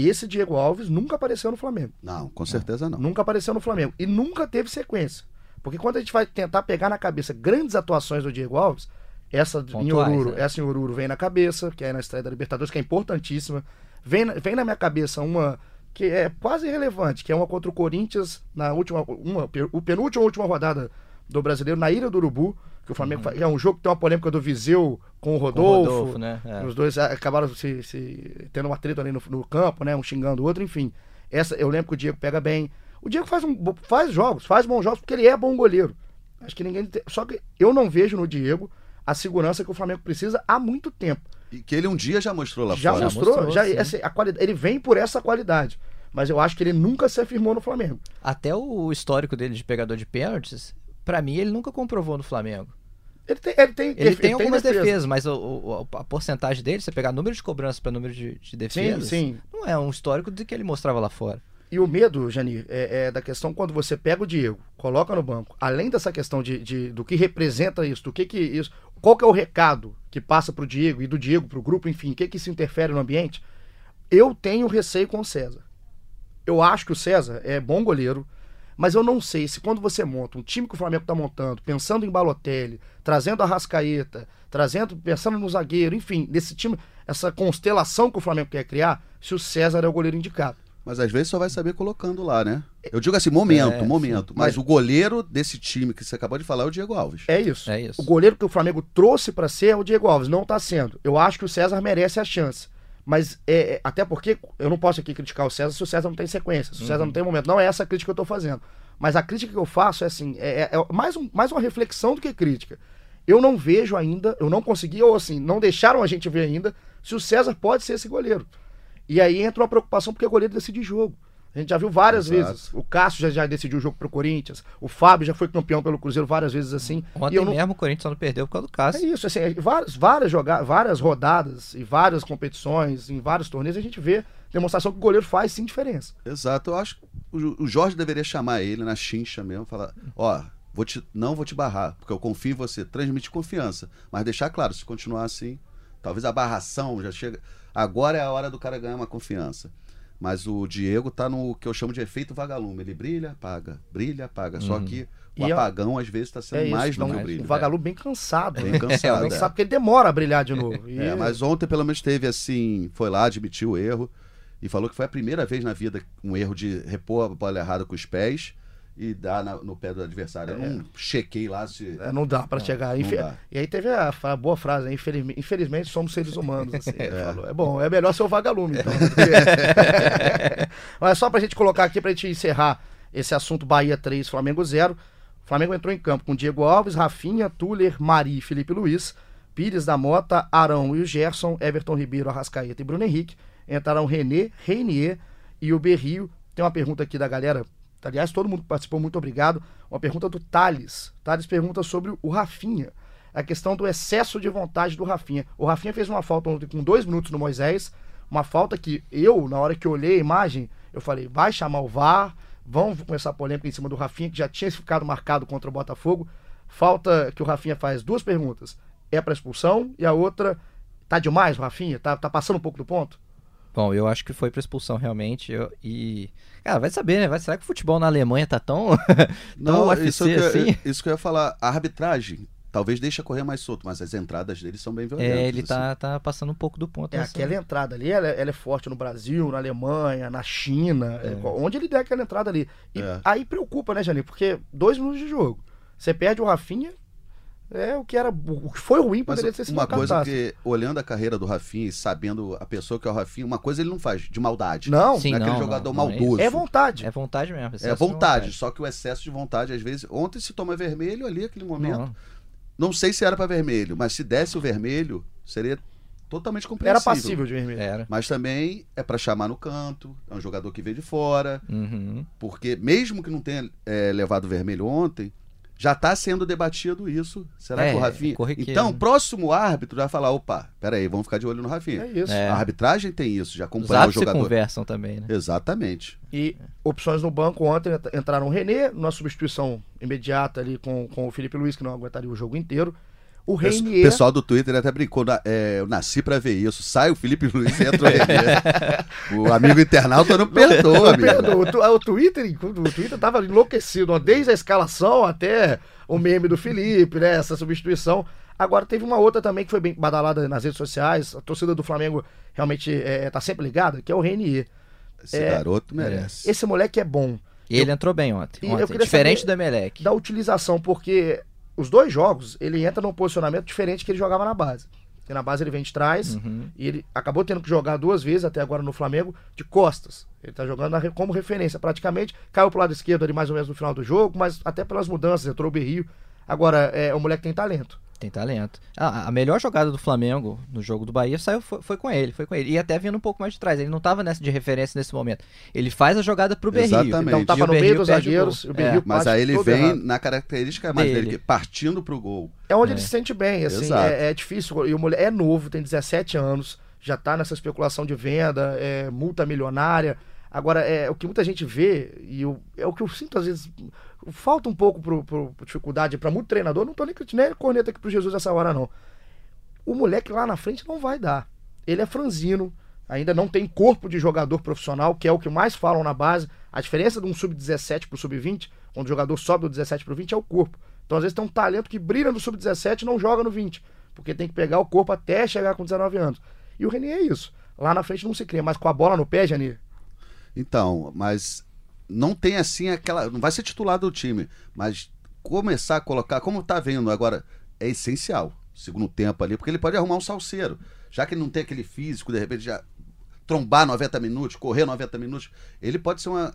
[0.05, 1.93] esse Diego Alves nunca apareceu no Flamengo.
[2.03, 2.99] Não, com certeza não.
[2.99, 3.93] Nunca apareceu no Flamengo.
[3.97, 5.25] E nunca teve sequência.
[5.63, 8.87] Porque quando a gente vai tentar pegar na cabeça grandes atuações do Diego Alves,
[9.31, 10.41] essa Pontuais, em Oruro, né?
[10.41, 13.63] essa em Oruro vem na cabeça, que é na estreia da Libertadores, que é importantíssima.
[14.03, 15.59] Vem, vem na minha cabeça uma
[15.93, 20.23] que é quase irrelevante, que é uma contra o Corinthians na última, uma, o penúltima
[20.23, 20.91] última rodada
[21.29, 23.35] do Brasileiro na Ilha do Urubu, que o Flamengo uhum.
[23.35, 25.89] é um jogo que tem uma polêmica do Viseu com o Rodolfo.
[25.89, 26.41] Com o Rodolfo né?
[26.45, 26.65] É.
[26.65, 29.95] Os dois acabaram se, se tendo uma treta ali no, no, campo, né?
[29.95, 30.91] Um xingando o outro, enfim.
[31.29, 32.71] Essa, eu lembro que o Diego pega bem.
[33.01, 35.93] O Diego faz, um, faz jogos, faz bons jogos, porque ele é bom goleiro.
[36.39, 36.89] Acho que ninguém.
[37.07, 38.71] Só que eu não vejo no Diego
[39.05, 41.21] a segurança que o Flamengo precisa há muito tempo.
[41.51, 43.05] E que ele um dia já mostrou lá já fora.
[43.05, 45.79] Mostrou, já mostrou, já essa, a qualidade, ele vem por essa qualidade.
[46.13, 47.99] Mas eu acho que ele nunca se afirmou no Flamengo.
[48.23, 50.73] Até o histórico dele de pegador de pênaltis,
[51.07, 52.67] para mim, ele nunca comprovou no Flamengo.
[53.25, 54.83] Ele tem, ele tem, ele tem, tem algumas defesa.
[54.83, 58.37] defesas, mas o, o, a porcentagem dele, você pegar número de cobrança para número de,
[58.39, 59.37] de defesas, sim, sim.
[59.53, 61.41] não é um histórico de que ele mostrava lá fora.
[61.71, 65.23] E o medo, Jani, é, é, da questão quando você pega o Diego, coloca no
[65.23, 69.15] banco, além dessa questão de, de do que representa isso, do que que isso, qual
[69.15, 72.15] que é o recado que passa pro Diego e do Diego pro grupo, enfim, o
[72.15, 73.41] que que isso interfere no ambiente,
[74.11, 75.61] eu tenho receio com o César.
[76.45, 78.27] Eu acho que o César é bom goleiro,
[78.77, 81.61] mas eu não sei se quando você monta um time que o Flamengo está montando,
[81.63, 88.11] pensando em Balotelli, trazendo a Rascaeta, trazendo, pensando no zagueiro, enfim, desse time, essa constelação
[88.11, 90.57] que o Flamengo quer criar, se o César é o goleiro indicado.
[90.85, 92.63] Mas às vezes só vai saber colocando lá, né?
[92.93, 94.33] Eu digo assim, momento, é, momento.
[94.33, 97.23] Mas, mas, o goleiro desse time que você acabou de falar é o Diego Alves.
[97.27, 97.69] É isso.
[97.69, 98.01] É isso.
[98.01, 100.29] O goleiro que o Flamengo trouxe para ser é o Diego Alves.
[100.29, 100.97] Não está sendo.
[101.03, 102.69] Eu acho que o César merece a chance.
[103.07, 106.09] Mas é, é, até porque eu não posso aqui criticar o César se o César
[106.09, 107.13] não tem sequência, se o César não uhum.
[107.13, 107.47] tem momento.
[107.47, 108.61] Não é essa a crítica que eu estou fazendo.
[108.99, 111.61] Mas a crítica que eu faço é assim, é, é, é, mais, um, mais uma
[111.61, 112.77] reflexão do que crítica.
[113.25, 116.75] Eu não vejo ainda, eu não consegui, ou assim, não deixaram a gente ver ainda,
[117.01, 118.45] se o César pode ser esse goleiro.
[119.07, 121.15] E aí entra uma preocupação porque o goleiro decide jogo.
[121.57, 122.51] A gente já viu várias Exato.
[122.51, 122.69] vezes.
[122.71, 124.63] O Cássio já, já decidiu o jogo pro Corinthians.
[124.79, 127.03] O Fábio já foi campeão pelo Cruzeiro várias vezes assim.
[127.15, 129.11] Ontem não, mesmo o Corinthians só não perdeu por causa do é Cássio.
[129.11, 133.81] isso, assim, é, várias, várias, joga várias rodadas e várias competições, em vários torneios, a
[133.81, 136.13] gente vê demonstração que o goleiro faz sim diferença.
[136.23, 140.43] Exato, eu acho que o, o Jorge deveria chamar ele na chincha mesmo, falar, ó,
[140.71, 144.51] vou te, não vou te barrar, porque eu confio em você, transmite confiança, mas deixar
[144.51, 145.57] claro, se continuar assim,
[146.03, 147.39] talvez a barração já chega,
[147.73, 149.71] agora é a hora do cara ganhar uma confiança.
[150.19, 152.81] Mas o Diego tá no que eu chamo de efeito vagalume.
[152.81, 154.59] Ele brilha, apaga, brilha, apaga.
[154.59, 157.19] Só que o E é- apagão, às vezes, está sendo É mais do que o
[157.19, 157.43] o brilho.
[157.45, 158.61] vagalume bem cansado.
[158.61, 158.79] Bem né?
[158.79, 159.37] cansado, Bem é.
[159.37, 160.89] sabe porque ele demora a brilhar de novo.
[160.89, 164.09] E- É, mas ontem pelo menos teve assim, foi lá, admitiu o erro
[164.59, 167.59] e falou que foi a primeira vez na vida um erro de repor a bola
[167.59, 168.55] errada com os pés
[168.97, 170.53] e dar na- no pé do adversário.
[170.53, 171.97] Eu não chequei lá se.
[171.99, 172.99] É, não dá pra chegar.
[172.99, 173.35] Infe- dá.
[173.51, 174.93] E aí teve a, fa- boa frase, né?
[174.93, 176.73] infelizmente, infelizmente somos seres humanos.
[176.73, 177.47] assim, falou.
[177.49, 178.91] É bom, é melhor ser o vagalume, então.
[178.97, 179.31] porque-
[180.99, 182.81] Mas só pra gente colocar aqui, pra gente encerrar
[183.13, 184.93] esse assunto Bahia 3, Flamengo 0.
[184.93, 189.15] O Flamengo entrou em campo com Diego Alves, Rafinha, Tuller, Mari e Felipe Luiz,
[189.55, 193.35] Pires da Mota, Arão e o Gerson, Everton Ribeiro, Arrascaeta e Bruno Henrique.
[193.67, 195.17] Entraram René, Reinier
[195.61, 196.29] e o Berrio.
[196.53, 197.65] Tem uma pergunta aqui da galera.
[198.07, 199.61] Aliás, todo mundo que participou, muito obrigado.
[199.91, 201.13] Uma pergunta do Thales.
[201.25, 202.93] Thales pergunta sobre o Rafinha.
[203.33, 205.45] A questão do excesso de vontade do Rafinha.
[205.57, 207.91] O Rafinha fez uma falta ontem com dois minutos no Moisés.
[208.31, 211.87] Uma falta que eu, na hora que olhei a imagem, eu falei, vai chamar o
[211.87, 212.33] VAR,
[212.65, 215.73] vão começar a polêmica em cima do Rafinha, que já tinha ficado marcado contra o
[215.73, 216.25] Botafogo.
[216.65, 218.79] Falta que o Rafinha faz duas perguntas.
[219.11, 219.93] É para expulsão?
[219.99, 220.57] E a outra,
[221.09, 221.99] tá demais o Rafinha?
[221.99, 223.19] Tá, tá passando um pouco do ponto?
[223.77, 225.51] Bom, eu acho que foi pra expulsão realmente.
[225.51, 226.31] eu- e.
[226.63, 227.27] Cara, vai saber, né?
[227.27, 228.97] Vai, será que o futebol na Alemanha tá tão.
[229.63, 230.77] tão isso, UFC que eu, assim?
[230.89, 231.55] isso que eu ia falar.
[231.61, 235.37] A arbitragem talvez deixe correr mais solto, mas as entradas dele são bem violentas.
[235.37, 235.67] É, ele assim.
[235.67, 237.13] tá, tá passando um pouco do ponto.
[237.13, 241.19] É, nessa- aquela entrada ali, ela, ela é forte no Brasil, na Alemanha, na China,
[241.23, 242.67] é, onde ele der aquela entrada ali.
[242.95, 243.21] E É.
[243.23, 244.23] aí preocupa, né, Janine?
[244.23, 245.63] Porque dois minutos de jogo.
[245.97, 246.91] Você perde o Rafinha,
[247.71, 248.29] é o que era.
[248.29, 250.53] O que foi ruim Mas poderia ter sido uma uma coisa catástrofe.
[250.53, 253.57] que, olhando a carreira do Rafinha e sabendo a pessoa que é o Rafinha, uma
[253.57, 254.89] coisa ele não faz, de maldade.
[254.89, 256.41] Não, Sim, não é aquele não, jogador não, não é maldoso.
[256.41, 257.05] é vontade.
[257.05, 257.73] É vontade mesmo.
[257.73, 260.05] É excesso de vontade, só que o excesso de vontade, às vezes.
[260.09, 261.97] Ontem se toma vermelho ali, aquele momento.
[261.99, 262.15] Não.
[262.77, 265.79] Não, sei se era pra vermelho, mas se desse o vermelho, seria
[266.29, 267.01] totalmente compreensível.
[267.11, 267.79] Era passível de vermelho.
[267.81, 268.05] Era.
[268.09, 272.25] Mas também é pra chamar no canto, é um jogador que veio de fora, Uhum.
[272.37, 275.31] porque mesmo que não tenha é, levado vermelho ontem,
[275.77, 277.45] já tá sendo debatido isso.
[277.57, 278.35] Será É, que o Rafinha.
[278.35, 278.91] corriqueiro, Então, né?
[278.91, 282.03] o próximo árbitro vai falar: opa, peraí, vamos ficar de olho no Rafinha.
[282.03, 282.33] É isso.
[282.33, 282.49] É.
[282.49, 284.41] A arbitragem tem isso, Os acompanhar o jogador.
[284.41, 285.27] conversam também, né?
[285.29, 286.19] Exatamente.
[286.31, 291.27] E opções no banco ontem ent- entraram o René, numa substituição imediata ali com, com
[291.27, 292.95] o Felipe Luiz, que não aguentaria o jogo inteiro.
[293.47, 294.03] O O pes- Reinier.
[294.03, 296.83] pessoal do Twitter até brincou, na- é, eu nasci pra ver isso.
[296.83, 299.05] Sai o Felipe Luiz e entra o René.
[299.49, 301.25] o amigo internauta não perdoa, amigo.
[301.33, 306.47] Pedro, o, o Twitter, o Twitter tava enlouquecido, ó, desde a escalação até o meme
[306.49, 307.35] do Felipe, né?
[307.37, 308.25] Essa substituição.
[308.59, 311.33] Agora teve uma outra também que foi bem badalada nas redes sociais.
[311.33, 314.65] A torcida do Flamengo realmente é, tá sempre ligada, que é o Renier.
[315.23, 316.49] Esse É, garoto merece.
[316.49, 317.39] Esse moleque é bom.
[317.69, 318.69] E ele entrou bem ontem.
[318.71, 320.03] Ontem, Diferente saber do Emelec.
[320.03, 321.41] Da utilização, porque
[321.77, 324.87] os dois jogos ele entra num posicionamento diferente que ele jogava na base.
[325.19, 326.69] Porque na base ele vem de trás Uhum.
[326.77, 330.25] e ele acabou tendo que jogar duas vezes até agora no Flamengo de costas.
[330.41, 332.33] Ele tá jogando na como referência praticamente.
[332.51, 335.07] Caiu pro lado esquerdo ali mais ou menos no final do jogo, mas até pelas
[335.07, 336.07] mudanças, entrou o Berrio.
[336.47, 337.99] Agora, é, o moleque tem talento.
[338.19, 338.79] Tem talento.
[338.97, 342.31] A, a melhor jogada do Flamengo no jogo do Bahia saiu, foi, foi com ele,
[342.31, 342.71] foi com ele.
[342.71, 343.79] E até vindo um pouco mais de trás.
[343.79, 345.43] Ele não tava nessa de referência nesse momento.
[345.71, 346.87] Ele faz a jogada pro Berrio.
[346.99, 347.27] Exatamente.
[347.27, 348.63] Então E tava no meio dos zagueiros.
[348.63, 350.03] O Berrio É, Mas aí ele vem errado.
[350.03, 351.37] na característica mais dele, Dele.
[351.37, 352.49] que partindo pro gol.
[352.67, 352.95] É onde É.
[352.95, 354.87] ele se sente bem, assim, é, é difícil.
[354.87, 359.11] E o moleque é novo, tem 17 anos, já tá nessa especulação de venda, é
[359.11, 360.17] multa milionária.
[360.57, 363.45] Agora, é o que muita gente vê, e eu- é o que eu sinto às
[363.45, 363.69] vezes.
[364.31, 366.83] Falta um pouco pro, pro, pro dificuldade para muito treinador.
[366.83, 368.89] Não tô nem, nem corneta aqui pro Jesus essa hora, não.
[369.85, 371.47] O moleque lá na frente não vai dar.
[371.85, 372.73] Ele é franzino,
[373.07, 376.47] ainda não tem corpo de jogador profissional, que é o que mais falam na base.
[376.73, 380.33] A diferença de um sub-17 pro sub-20, quando o jogador sobe do 17 pro 20,
[380.33, 380.79] é o corpo.
[381.05, 383.83] Então, às vezes, tem um talento que brilha no sub-17 e não joga no 20.
[384.15, 386.41] Porque tem que pegar o corpo até chegar com 19 anos.
[386.79, 387.53] E o Renier é isso.
[387.77, 389.79] Lá na frente não se cria, mas com a bola no pé, Janir,
[390.57, 391.63] Então, mas
[392.09, 393.29] não tem assim aquela.
[393.29, 395.11] Não vai ser titular do time, mas
[395.43, 397.45] começar a colocar, como tá vendo agora,
[397.79, 398.51] é essencial.
[398.73, 400.79] Segundo tempo ali, porque ele pode arrumar um salseiro.
[401.11, 402.83] Já que ele não tem aquele físico, de repente já
[403.45, 405.49] trombar 90 minutos, correr 90 minutos,
[405.79, 406.53] ele pode ser uma.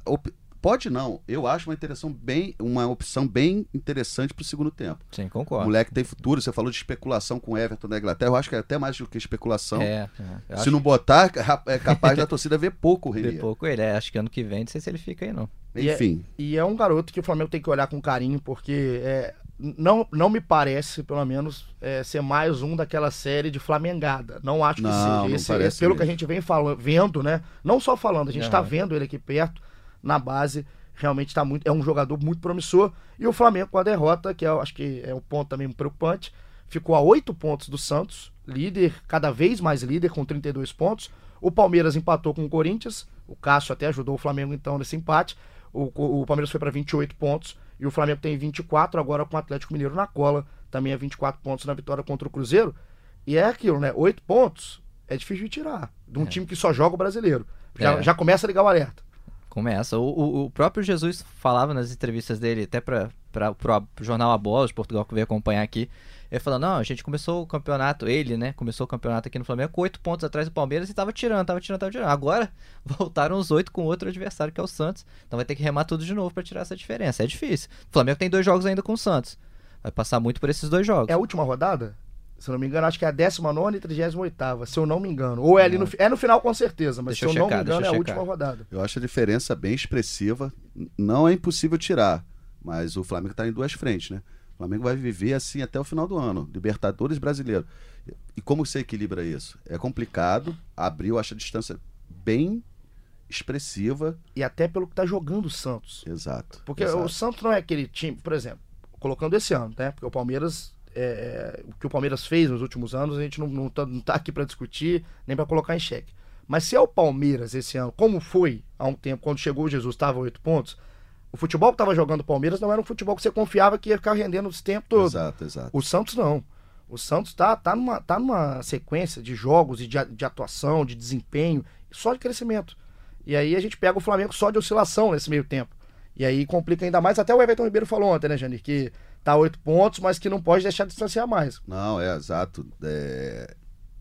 [0.63, 1.21] Pode não.
[1.29, 5.05] Eu acho uma, interação bem, uma opção bem interessante pro segundo tempo.
[5.11, 5.65] Sim, O concordo.
[5.67, 6.41] moleque tem futuro.
[6.41, 8.31] Você falou de especulação com o Everton da Inglaterra.
[8.31, 9.83] Eu acho que é até mais do que especulação.
[9.83, 10.25] É, é.
[10.49, 13.35] Eu Se acho não botar, ra- é capaz da torcida ver pouco o que Renier.
[13.35, 13.83] vê pouco ele.
[13.83, 15.49] É, acho que ano que vem, não sei se ele fica aí, não.
[15.75, 16.25] E é- Enfim.
[16.39, 20.07] E é um garoto que o Flamengo tem que olhar com carinho, porque é, não,
[20.13, 24.39] não me parece, pelo menos, é, ser mais um daquela série de Flamengada.
[24.43, 25.07] Não acho que Não, seja.
[25.29, 26.13] não Esse, parece esse, pelo que a mesmo.
[26.19, 27.41] gente vem falando, vendo, né?
[27.65, 29.63] Não só falando, a gente está vendo ele aqui perto,
[30.03, 30.67] na base.
[30.95, 31.67] Realmente está muito.
[31.67, 32.93] É um jogador muito promissor.
[33.19, 36.33] E o Flamengo com a derrota, que eu acho que é um ponto também preocupante,
[36.69, 41.11] ficou a oito pontos do Santos, líder, cada vez mais líder, com 32 pontos.
[41.41, 43.09] O Palmeiras empatou com o Corinthians.
[43.27, 45.37] O Cássio até ajudou o Flamengo então nesse empate.
[45.73, 45.91] O,
[46.21, 49.73] o- Palmeiras foi para 28 pontos e o Flamengo tem 24 agora com o Atlético
[49.73, 52.75] Mineiro na cola, também é 24 pontos na vitória contra o Cruzeiro.
[53.27, 53.91] E é aquilo, né?
[53.95, 57.47] 8 pontos é difícil de tirar de um time que só joga o brasileiro.
[57.79, 58.03] Já, É.
[58.03, 59.03] já começa a ligar o alerta.
[59.53, 59.99] Começa.
[59.99, 63.11] O, o, o próprio Jesus falava nas entrevistas dele, até para
[64.01, 65.91] o jornal A Bola de Portugal que veio acompanhar aqui.
[66.31, 68.55] Ele falou: Não, a gente começou o campeonato, ele, né?
[68.55, 71.47] Começou o campeonato aqui no Flamengo com oito pontos atrás do Palmeiras e tava tirando,
[71.47, 72.09] tava tirando, tava tirando.
[72.09, 72.51] Agora
[72.83, 75.05] voltaram os oito com outro adversário que é o Santos.
[75.27, 77.23] Então vai ter que remar tudo de novo para tirar essa diferença.
[77.23, 77.69] É difícil.
[77.91, 79.37] O Flamengo tem dois jogos ainda com o Santos.
[79.83, 81.11] Vai passar muito por esses dois jogos.
[81.11, 81.95] É a última rodada?
[82.43, 84.99] Se eu não me engano, acho que é a 19 e 38, se eu não
[84.99, 85.41] me engano.
[85.41, 87.49] Ou é ali no, é no final com certeza, mas Deixa se eu eu não
[87.49, 88.67] checar, me engano, é a última rodada.
[88.69, 90.53] Eu acho a diferença bem expressiva.
[90.99, 92.25] Não é impossível tirar,
[92.61, 94.21] mas o Flamengo está em duas frentes, né?
[94.55, 96.51] O Flamengo vai viver assim até o final do ano.
[96.53, 97.65] Libertadores brasileiro.
[98.37, 99.57] E como você equilibra isso?
[99.65, 100.57] É complicado.
[100.77, 101.79] Abriu, acho a distância
[102.11, 102.61] bem
[103.31, 104.19] expressiva.
[104.35, 106.03] E até pelo que tá jogando o Santos.
[106.09, 106.61] Exato.
[106.67, 107.05] Porque exato.
[107.05, 108.59] o Santos não é aquele time, por exemplo,
[108.99, 109.93] colocando esse ano, né?
[109.93, 113.41] Porque o Palmeiras, é, é, o que o Palmeiras fez nos últimos anos, a gente
[113.41, 116.13] não, não, tá, não tá aqui para discutir, nem para colocar em xeque.
[116.47, 119.69] Mas se é o Palmeiras esse ano, como foi há um tempo, quando chegou o
[119.69, 120.77] Jesus, estava oito pontos,
[121.31, 123.89] o futebol que estava jogando o Palmeiras não era um futebol que você confiava que
[123.89, 125.07] ia ficar rendendo esse tempo todo.
[125.07, 125.71] Exato, exato.
[125.73, 126.45] O Santos não.
[126.89, 130.95] O Santos tá, tá, numa, tá numa sequência de jogos e de, de atuação, de
[130.95, 132.77] desempenho, só de crescimento.
[133.25, 135.75] E aí a gente pega o Flamengo só de oscilação nesse meio tempo.
[136.15, 137.19] E aí complica ainda mais.
[137.19, 138.63] Até o Everton Ribeiro falou ontem, né, Janir?
[138.63, 141.61] Que tá oito pontos, mas que não pode deixar de distanciar mais.
[141.67, 142.67] Não, é exato.
[142.83, 143.55] É,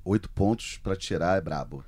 [0.03, 1.85] Oito pontos para tirar é brabo.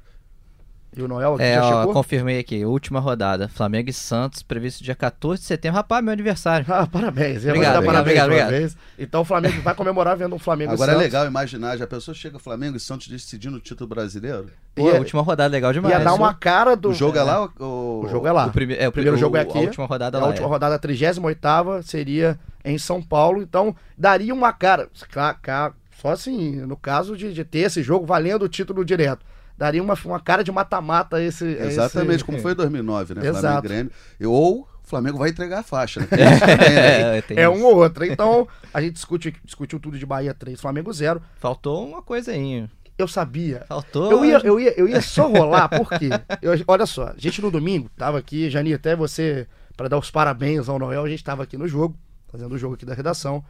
[0.96, 1.94] E o Noel aqui É, já ó, chegou?
[1.94, 3.48] confirmei aqui, última rodada.
[3.48, 5.78] Flamengo e Santos, previsto dia 14 de setembro.
[5.78, 6.66] Rapaz, meu aniversário.
[6.70, 7.38] Ah, parabéns.
[7.38, 8.50] Obrigado, obrigado, parabéns obrigado, obrigado.
[8.50, 8.78] vez.
[9.00, 11.04] Então o Flamengo vai comemorar vendo um Flamengo e Agora é Santos.
[11.08, 14.46] legal imaginar, já pensou, chega Flamengo e Santos decidindo o título brasileiro?
[14.76, 15.94] Pô, Ia- última rodada legal demais.
[15.96, 16.90] Ia dar uma cara do.
[16.90, 18.06] O jogo é, lá ou...
[18.06, 18.46] O jogo é lá.
[18.48, 18.76] O, prime...
[18.76, 19.58] é, o primeiro o- jogo é A aqui.
[19.58, 20.28] última rodada a lá.
[20.28, 20.50] última é.
[20.50, 23.42] rodada, a 38 seria em São Paulo.
[23.42, 24.88] Então, daria uma cara.
[25.10, 29.26] ca- ca- Só assim, no caso de, de ter esse jogo valendo o título direto.
[29.64, 31.46] Daria uma, uma cara de mata-mata esse.
[31.46, 33.22] Exatamente, esse- como foi em 2009, né?
[33.22, 33.66] Flamengo Exato.
[33.66, 33.92] e Grêmio.
[34.20, 36.08] E- Ou o Flamengo vai entregar a faixa, né?
[36.60, 37.52] É, É isso.
[37.52, 38.04] um ou outro.
[38.04, 41.22] Então, a gente discute, discutiu tudo de Bahia 3, Flamengo 0.
[41.40, 42.68] Faltou uma coisa aí.
[42.98, 43.64] Eu sabia.
[43.70, 44.12] Faltou.
[44.12, 46.10] Eu ia, eu, ia, eu ia só rolar, por quê?
[46.42, 49.48] Eu- olha só, a gente no domingo tava aqui, Jani, até você,
[49.78, 51.96] para dar os parabéns ao Noel, a gente tava aqui no jogo,
[52.28, 53.42] fazendo o jogo aqui da redação.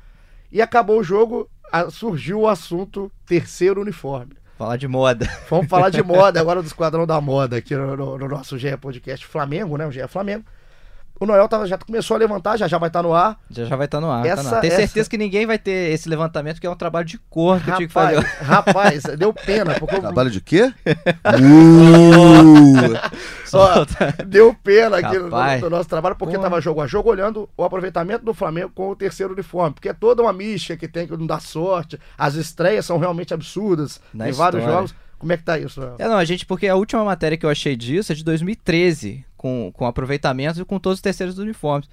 [0.51, 4.34] E acabou o jogo, a- surgiu o assunto terceiro uniforme.
[4.58, 5.28] Falar de moda.
[5.49, 8.76] Vamos falar de moda agora do Esquadrão da Moda aqui no, no- no nosso GE
[8.78, 9.86] Podcast Flamengo, né?
[9.88, 10.45] O GE Flamengo.
[11.24, 13.39] O Noel tava, já começou a levantar, já já vai estar no ar.
[13.49, 14.24] Já já vai estar no ar.
[14.24, 14.59] tá Essa- no ar.
[14.61, 17.61] Tenho certeza essa- que ninguém vai ter esse levantamento, que é um trabalho de cor
[17.61, 18.28] que eu tinha que Rapaz, fazer.
[18.43, 20.74] rapaz, deu pena, porque eu, Trabalho de quê?
[23.53, 23.86] Ó,
[24.28, 25.61] deu pena aqui no, Rapaz.
[25.61, 26.49] no nosso trabalho, porque Porra.
[26.49, 29.74] tava jogo a jogo olhando o aproveitamento do Flamengo com o terceiro uniforme.
[29.76, 31.99] Porque é toda uma mística que tem que não dar sorte.
[32.17, 34.01] As estreias são realmente absurdas.
[34.13, 34.78] Na em vários história.
[34.89, 34.95] jogos.
[35.17, 35.80] Como é que tá isso?
[35.80, 35.95] Noel?
[35.99, 39.24] É, não, a gente, porque a última matéria que eu achei disso é de 2013,
[39.44, 41.89] com, com aproveitamento e com todos os terceiros uniformes.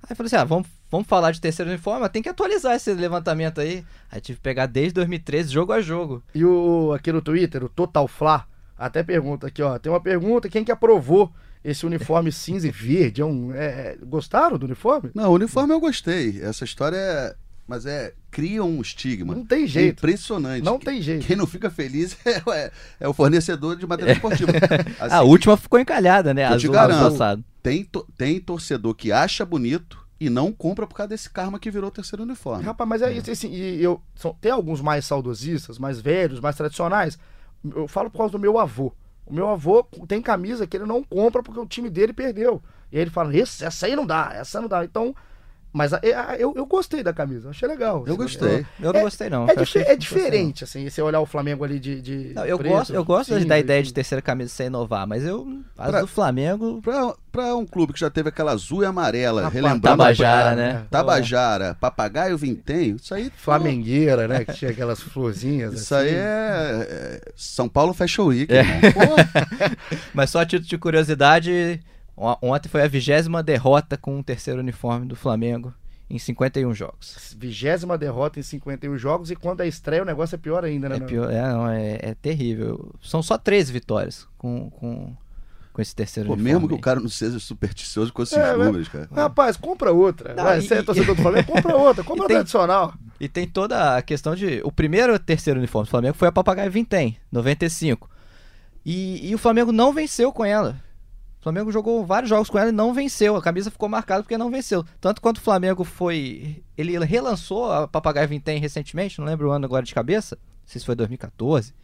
[0.00, 2.76] Aí eu falei assim, ah, vamos, vamos falar de terceiro uniforme, mas tem que atualizar
[2.76, 3.84] esse levantamento aí.
[4.12, 6.22] Aí tive que pegar desde 2013, jogo a jogo.
[6.32, 8.46] E o, aqui no Twitter, o Total Fla,
[8.78, 9.76] até pergunta aqui, ó.
[9.76, 11.32] Tem uma pergunta: quem que aprovou
[11.64, 13.22] esse uniforme cinza e verde?
[13.22, 15.10] É um, é, gostaram do uniforme?
[15.12, 16.40] Não, o uniforme eu gostei.
[16.40, 17.34] Essa história é.
[17.66, 18.14] Mas é.
[18.34, 19.32] Cria um estigma.
[19.32, 19.98] Não tem É jeito.
[19.98, 20.64] impressionante.
[20.64, 21.24] Não tem jeito.
[21.24, 24.50] Quem não fica feliz é, é- é o fornecedor de material esportivo.
[24.98, 26.52] Assim, a última ficou encalhada, né?
[26.52, 27.12] eu te garanto.
[27.12, 27.44] passado.
[27.62, 31.88] tem, tem torcedor que acha bonito e não compra por causa desse karma que virou
[31.88, 32.64] o terceiro uniforme.
[32.64, 36.56] Rapaz, mas é isso, assim, e eu, são, tem alguns mais saudosistas, mais velhos, mais
[36.56, 37.16] tradicionais.
[37.64, 38.92] Eu falo por causa do meu avô.
[39.24, 42.60] O meu avô tem camisa que ele não compra porque o time dele perdeu.
[42.90, 44.84] E aí ele fala, essa aí não dá, essa não dá.
[44.84, 45.14] Então,
[45.76, 48.04] Mas a- a- eu, eu gostei da camisa, achei legal.
[48.06, 48.64] Eu gostei.
[48.80, 49.40] Eu não É- gostei, não.
[49.48, 52.00] É, Eu é não diferente, assim, você olhar o Flamengo ali de.
[52.00, 52.46] de não.
[52.46, 55.44] Eu preto, gosto, eu gosto cinza, da ideia de terceira camisa sem inovar, mas eu.
[55.76, 56.80] As Pra- do Flamengo.
[56.80, 59.82] Pra, pra um clube que já teve aquela azul e amarela, Rapaz, relembrando.
[59.98, 60.86] Tabajara, Tabajara, né?
[60.88, 63.32] Tabajara, papagaio vintém, isso aí.
[63.36, 64.44] Flamengueira, né?
[64.44, 65.74] Que tinha aquelas florzinhas.
[65.74, 66.04] Isso assim.
[66.06, 68.52] aí é, é São Paulo Fashion Week.
[68.54, 68.62] É.
[68.92, 69.00] Pô,
[70.14, 71.80] Mas só a título de curiosidade,
[72.16, 75.72] ontem foi a vigésima derrota com o terceiro uniforme do Flamengo
[76.08, 77.34] em 51 jogos.
[77.38, 80.96] Vigésima derrota em 51 jogos e quando é estreia o negócio é pior ainda, né?
[80.96, 82.92] É, pior, é, não, é, é terrível.
[83.02, 85.16] São só 13 vitórias com, com,
[85.72, 86.52] com esse terceiro pô, uniforme.
[86.54, 89.08] mesmo que o cara não seja supersticioso com esses É, mas- números, cara.
[89.10, 90.34] Rapaz, compra outra.
[90.34, 92.04] Não, Vai, e- você é torcedor do Flamengo, compra outra.
[92.04, 92.94] Compra tem- tradicional.
[93.18, 94.60] E tem toda a questão de.
[94.62, 98.10] O primeiro terceiro uniforme do Flamengo foi a Papagaio Vintém, 95.
[98.84, 100.76] E, e o Flamengo não venceu com ela.
[101.44, 103.36] O Flamengo jogou vários jogos com ela e não venceu.
[103.36, 104.82] A camisa ficou marcada porque não venceu.
[104.98, 106.62] Tanto quanto o Flamengo foi.
[106.76, 110.36] Ele relançou a Papagaio Vintém recentemente, não lembro o ano agora de cabeça.
[110.36, 111.74] Não sei se foi 2014.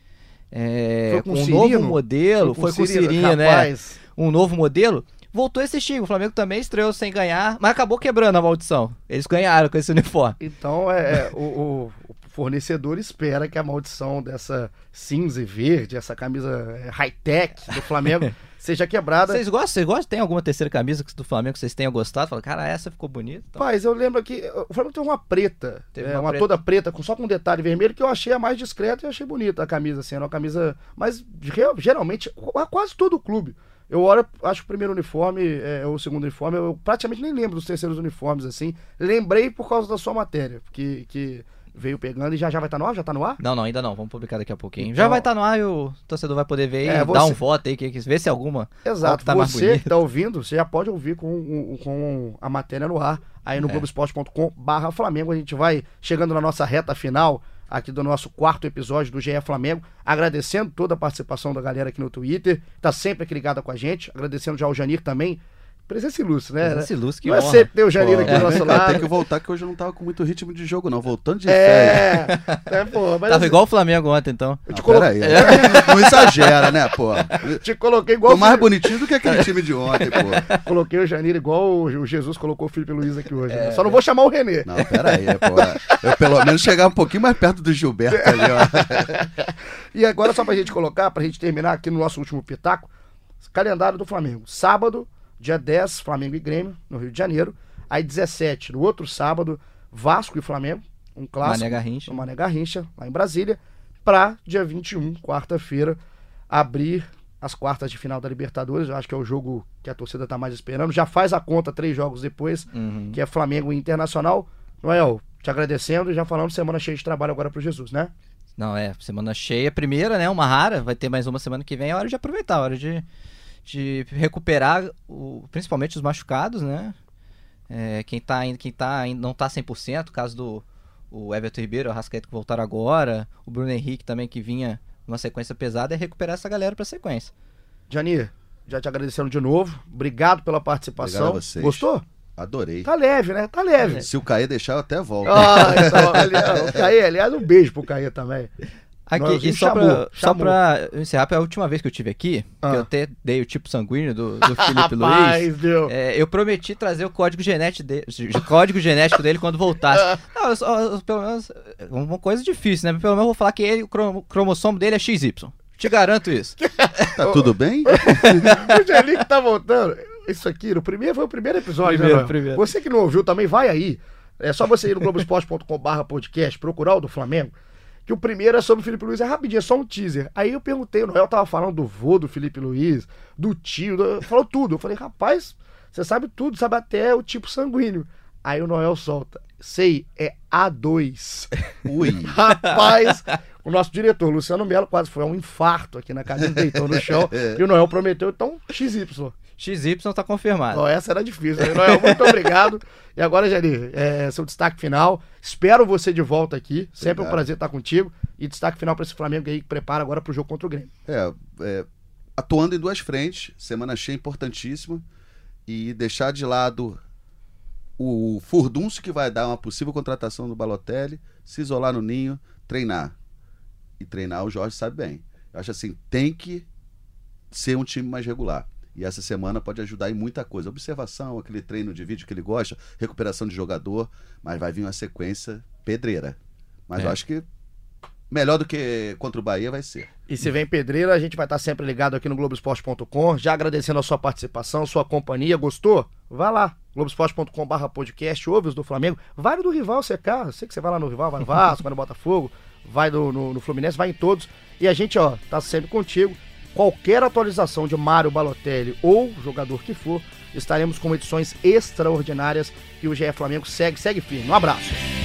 [0.50, 1.58] É, Foi com com um Cirino?
[1.60, 3.74] novo modelo, foi com o Cirino, né?
[4.16, 6.04] Um novo modelo, voltou esse estigma.
[6.04, 8.90] O Flamengo também estreou sem ganhar, mas acabou quebrando a maldição.
[9.08, 10.36] Eles ganharam com esse uniforme.
[10.40, 11.92] Então, é, é, o, o-
[12.30, 18.30] fornecedor espera que a maldição dessa cinza e verde, essa camisa high-tech do Flamengo,
[18.62, 19.32] seja quebrada.
[19.32, 19.68] Vocês gostam?
[19.68, 20.04] Vocês gostam?
[20.08, 22.28] Tem alguma terceira camisa do Flamengo que vocês tenham gostado?
[22.28, 23.44] Fala, cara, essa ficou bonita.
[23.48, 26.42] Então, Rapaz, eu lembro que o Flamengo tem uma preta, Teve é, uma uma, preta.
[26.44, 29.08] toda preta, com, só com um detalhe vermelho, que eu achei a mais discreta e
[29.08, 31.24] achei bonita a camisa, assim, era uma camisa, mas
[31.78, 33.54] geralmente, qu- quase todo o clube.
[33.88, 37.32] Eu olho, acho que o primeiro uniforme, é, ou o segundo uniforme, eu praticamente nem
[37.32, 38.72] lembro dos terceiros uniformes, assim.
[39.00, 41.44] Lembrei por causa da sua matéria, que, que
[41.80, 42.94] veio pegando e já, já vai estar no ar?
[42.94, 43.36] Já tá no ar?
[43.40, 43.94] Não, não, ainda não.
[43.96, 44.88] Vamos publicar daqui a pouquinho.
[44.88, 47.04] Então- Já vai estar no ar e o torcedor vai poder ver e É, dar
[47.04, 48.68] você- um voto aí, que, que, ver se alguma.
[48.82, 52.48] qual Exato, que tá você que tá ouvindo, você já pode ouvir com, com a
[52.48, 53.72] matéria no ar, aí no É.
[53.72, 58.66] globesport.com barra Flamengo, a gente vai chegando na nossa reta final aqui do nosso quarto
[58.66, 63.22] episódio do GE Flamengo, agradecendo toda a participação da galera aqui no Twitter, tá sempre
[63.22, 65.40] aqui ligada com a gente, agradecendo já o Janir também,
[65.90, 66.70] presença ilustre, né?
[66.70, 67.50] Presença ilustre, que Não é honra.
[67.50, 68.90] sempre ter o Janir Pô, aqui do nosso cá, lado.
[68.92, 71.00] Tem que voltar que hoje eu não tava com muito ritmo de jogo, não.
[71.00, 72.38] Voltando de férias.
[72.70, 74.56] É, é, pô, mas Tava assim, igual o Flamengo ontem, então.
[74.68, 75.18] eu te, peraí.
[75.88, 77.10] Não exagera, né, pô?
[77.60, 80.18] te coloquei igual Tô mais bonitinho do que aquele time de ontem, pô.
[80.64, 83.54] coloquei o Janir igual o Jesus colocou o Felipe Luiz aqui hoje.
[83.54, 83.66] É.
[83.66, 83.72] né?
[83.72, 84.62] Só não vou chamar o Renê.
[84.64, 86.06] Não, peraí, pô.
[86.06, 89.56] Eu pelo menos chegar um pouquinho mais perto do Gilberto ali, ó.
[89.92, 92.88] E agora, só pra gente colocar, pra gente terminar aqui no nosso último pitaco,
[93.52, 94.42] calendário do Flamengo.
[94.46, 95.08] Sábado,
[95.40, 97.54] dia 10, Flamengo e Grêmio, no Rio de Janeiro.
[97.88, 99.58] Aí 17, no outro sábado,
[99.90, 100.82] Vasco e Flamengo,
[101.16, 101.58] um clássico.
[101.64, 102.14] Mané Garrincha.
[102.14, 103.58] Mané Garrincha, lá em Brasília.
[104.04, 105.96] Pra dia 21, quarta-feira,
[106.48, 107.04] abrir
[107.40, 108.88] as quartas de final da Libertadores.
[108.88, 110.92] Eu acho que é o jogo que a torcida tá mais esperando.
[110.92, 113.10] Já faz a conta três jogos depois, Uhum.
[113.12, 114.48] que é Flamengo e Internacional.
[114.82, 118.08] Noel, te agradecendo e já falando semana cheia de trabalho agora pro Jesus, né?
[118.56, 120.28] Não, é, semana cheia, primeira, né?
[120.28, 122.76] Uma rara, vai ter mais uma semana que vem, é hora de aproveitar, é hora
[122.76, 123.02] de,
[123.64, 126.94] de recuperar, o, principalmente os machucados, né?
[127.68, 130.64] É, quem tá ainda, quem tá ainda não tá 100%, caso do
[131.10, 135.18] o Everton Ribeiro, o Rascaeta que voltaram agora, o Bruno Henrique também que vinha numa
[135.18, 137.34] sequência pesada, é recuperar essa galera pra sequência.
[137.88, 138.32] Janir,
[138.68, 139.78] já te agradecendo de novo.
[139.92, 141.20] Obrigado pela participação.
[141.20, 141.64] Obrigado a vocês.
[141.64, 142.02] Gostou?
[142.36, 142.84] Adorei.
[142.84, 143.48] Tá leve, né?
[143.48, 144.00] Tá leve.
[144.02, 145.28] Se o Caê deixar, eu até volto.
[145.28, 148.48] Ah, então, aliás, o Caê, aliás, um beijo pro Caê também.
[149.10, 152.10] Aqui, e só, chamou, pra, só pra encerrar, é a última vez que eu tive
[152.10, 152.70] aqui, Ah.
[152.70, 155.10] que eu até dei o tipo sanguíneo do, do Felipe Luiz.
[155.14, 155.88] Rapaz, deu.
[155.90, 158.04] É, eu prometi trazer o código genético, de-
[158.36, 160.20] o código genético dele quando voltasse.
[160.34, 162.98] Não, eu só- eu- pelo menos, é uma coisa difícil, né?
[163.00, 165.34] Pelo menos eu vou falar que ele, o crom- cromossomo dele é XY.
[165.76, 166.54] Te garanto isso.
[167.16, 167.82] Tá tudo bem?
[167.84, 169.96] o que tá voltando.
[170.28, 172.56] Isso aqui, no primeiro, foi o primeiro episódio, Primeiro, né, primeiro.
[172.56, 173.98] Você que não ouviu também, vai aí.
[174.38, 177.52] É só você ir no globoesporte.com.br podcast, procurar o do Flamengo,
[178.06, 180.30] que o primeiro é sobre o Felipe Luiz, é rapidinho, é só um teaser.
[180.34, 183.06] Aí eu perguntei, o Noel tava falando do vô do Felipe Luiz,
[183.38, 184.74] do tio, do- falou tudo.
[184.74, 185.54] Eu falei, rapaz,
[185.92, 188.06] você sabe tudo, sabe até o tipo sanguíneo.
[188.42, 191.48] Aí o Noel solta, sei, é A2.
[191.88, 192.10] Ui.
[192.24, 193.22] Rapaz,
[193.62, 197.28] o nosso diretor, Luciano Melo, quase foi um infarto aqui na cabine, deitou no chão.
[197.58, 199.06] e o Noel prometeu, então, XY.
[199.60, 200.80] XY tá confirmado.
[200.80, 201.66] Ó, essa era difícil.
[201.66, 201.74] né?
[201.74, 202.80] Noel, muito obrigado.
[203.16, 205.20] E agora, Jari, é, seu destaque final.
[205.42, 206.88] Espero você de volta aqui.
[206.92, 207.30] Sempre um Obrigado.
[207.32, 208.10] prazer estar contigo.
[208.38, 210.70] E destaque final para esse Flamengo aí que prepara agora para o jogo contra o
[210.70, 210.88] Grêmio.
[211.06, 211.86] É, é,
[212.36, 215.02] atuando em duas frentes, semana cheia importantíssima,
[215.66, 216.98] e deixar de lado
[217.98, 223.14] o furdunço que vai dar uma possível contratação do Balotelli, se isolar no ninho, treinar.
[223.98, 225.22] E treinar o Jorge sabe bem.
[225.52, 226.64] Eu acho assim, tem que
[227.50, 228.66] ser um time mais regular.
[229.00, 230.68] E essa semana pode ajudar em muita coisa.
[230.68, 234.10] Observação, aquele treino de vídeo que ele gosta, recuperação de jogador,
[234.42, 236.36] mas vai vir uma sequência pedreira.
[236.86, 237.06] Mas É.
[237.06, 237.42] eu acho que
[238.30, 240.10] melhor do que contra o Bahia vai ser.
[240.28, 243.38] E se vem pedreira, a gente vai estar sempre ligado aqui no Globoesporte.com.
[243.38, 245.56] Já agradecendo a sua participação, sua companhia.
[245.56, 246.06] Gostou?
[246.28, 249.18] Vá lá, globoesporte.com.br podcast, ouve os do Flamengo.
[249.34, 250.44] Vai no do rival secar.
[250.44, 252.52] Eu sei que você vai lá no rival, vai no Vasco, vai no Botafogo,
[252.84, 254.46] vai no, no, no Fluminense, vai em todos.
[254.78, 256.36] E a gente, ó, tá sempre contigo.
[256.74, 260.22] Qualquer atualização de Mário Balotelli ou jogador que for,
[260.54, 264.48] estaremos com edições extraordinárias e o GE Flamengo segue, segue firme.
[264.48, 265.19] Um abraço.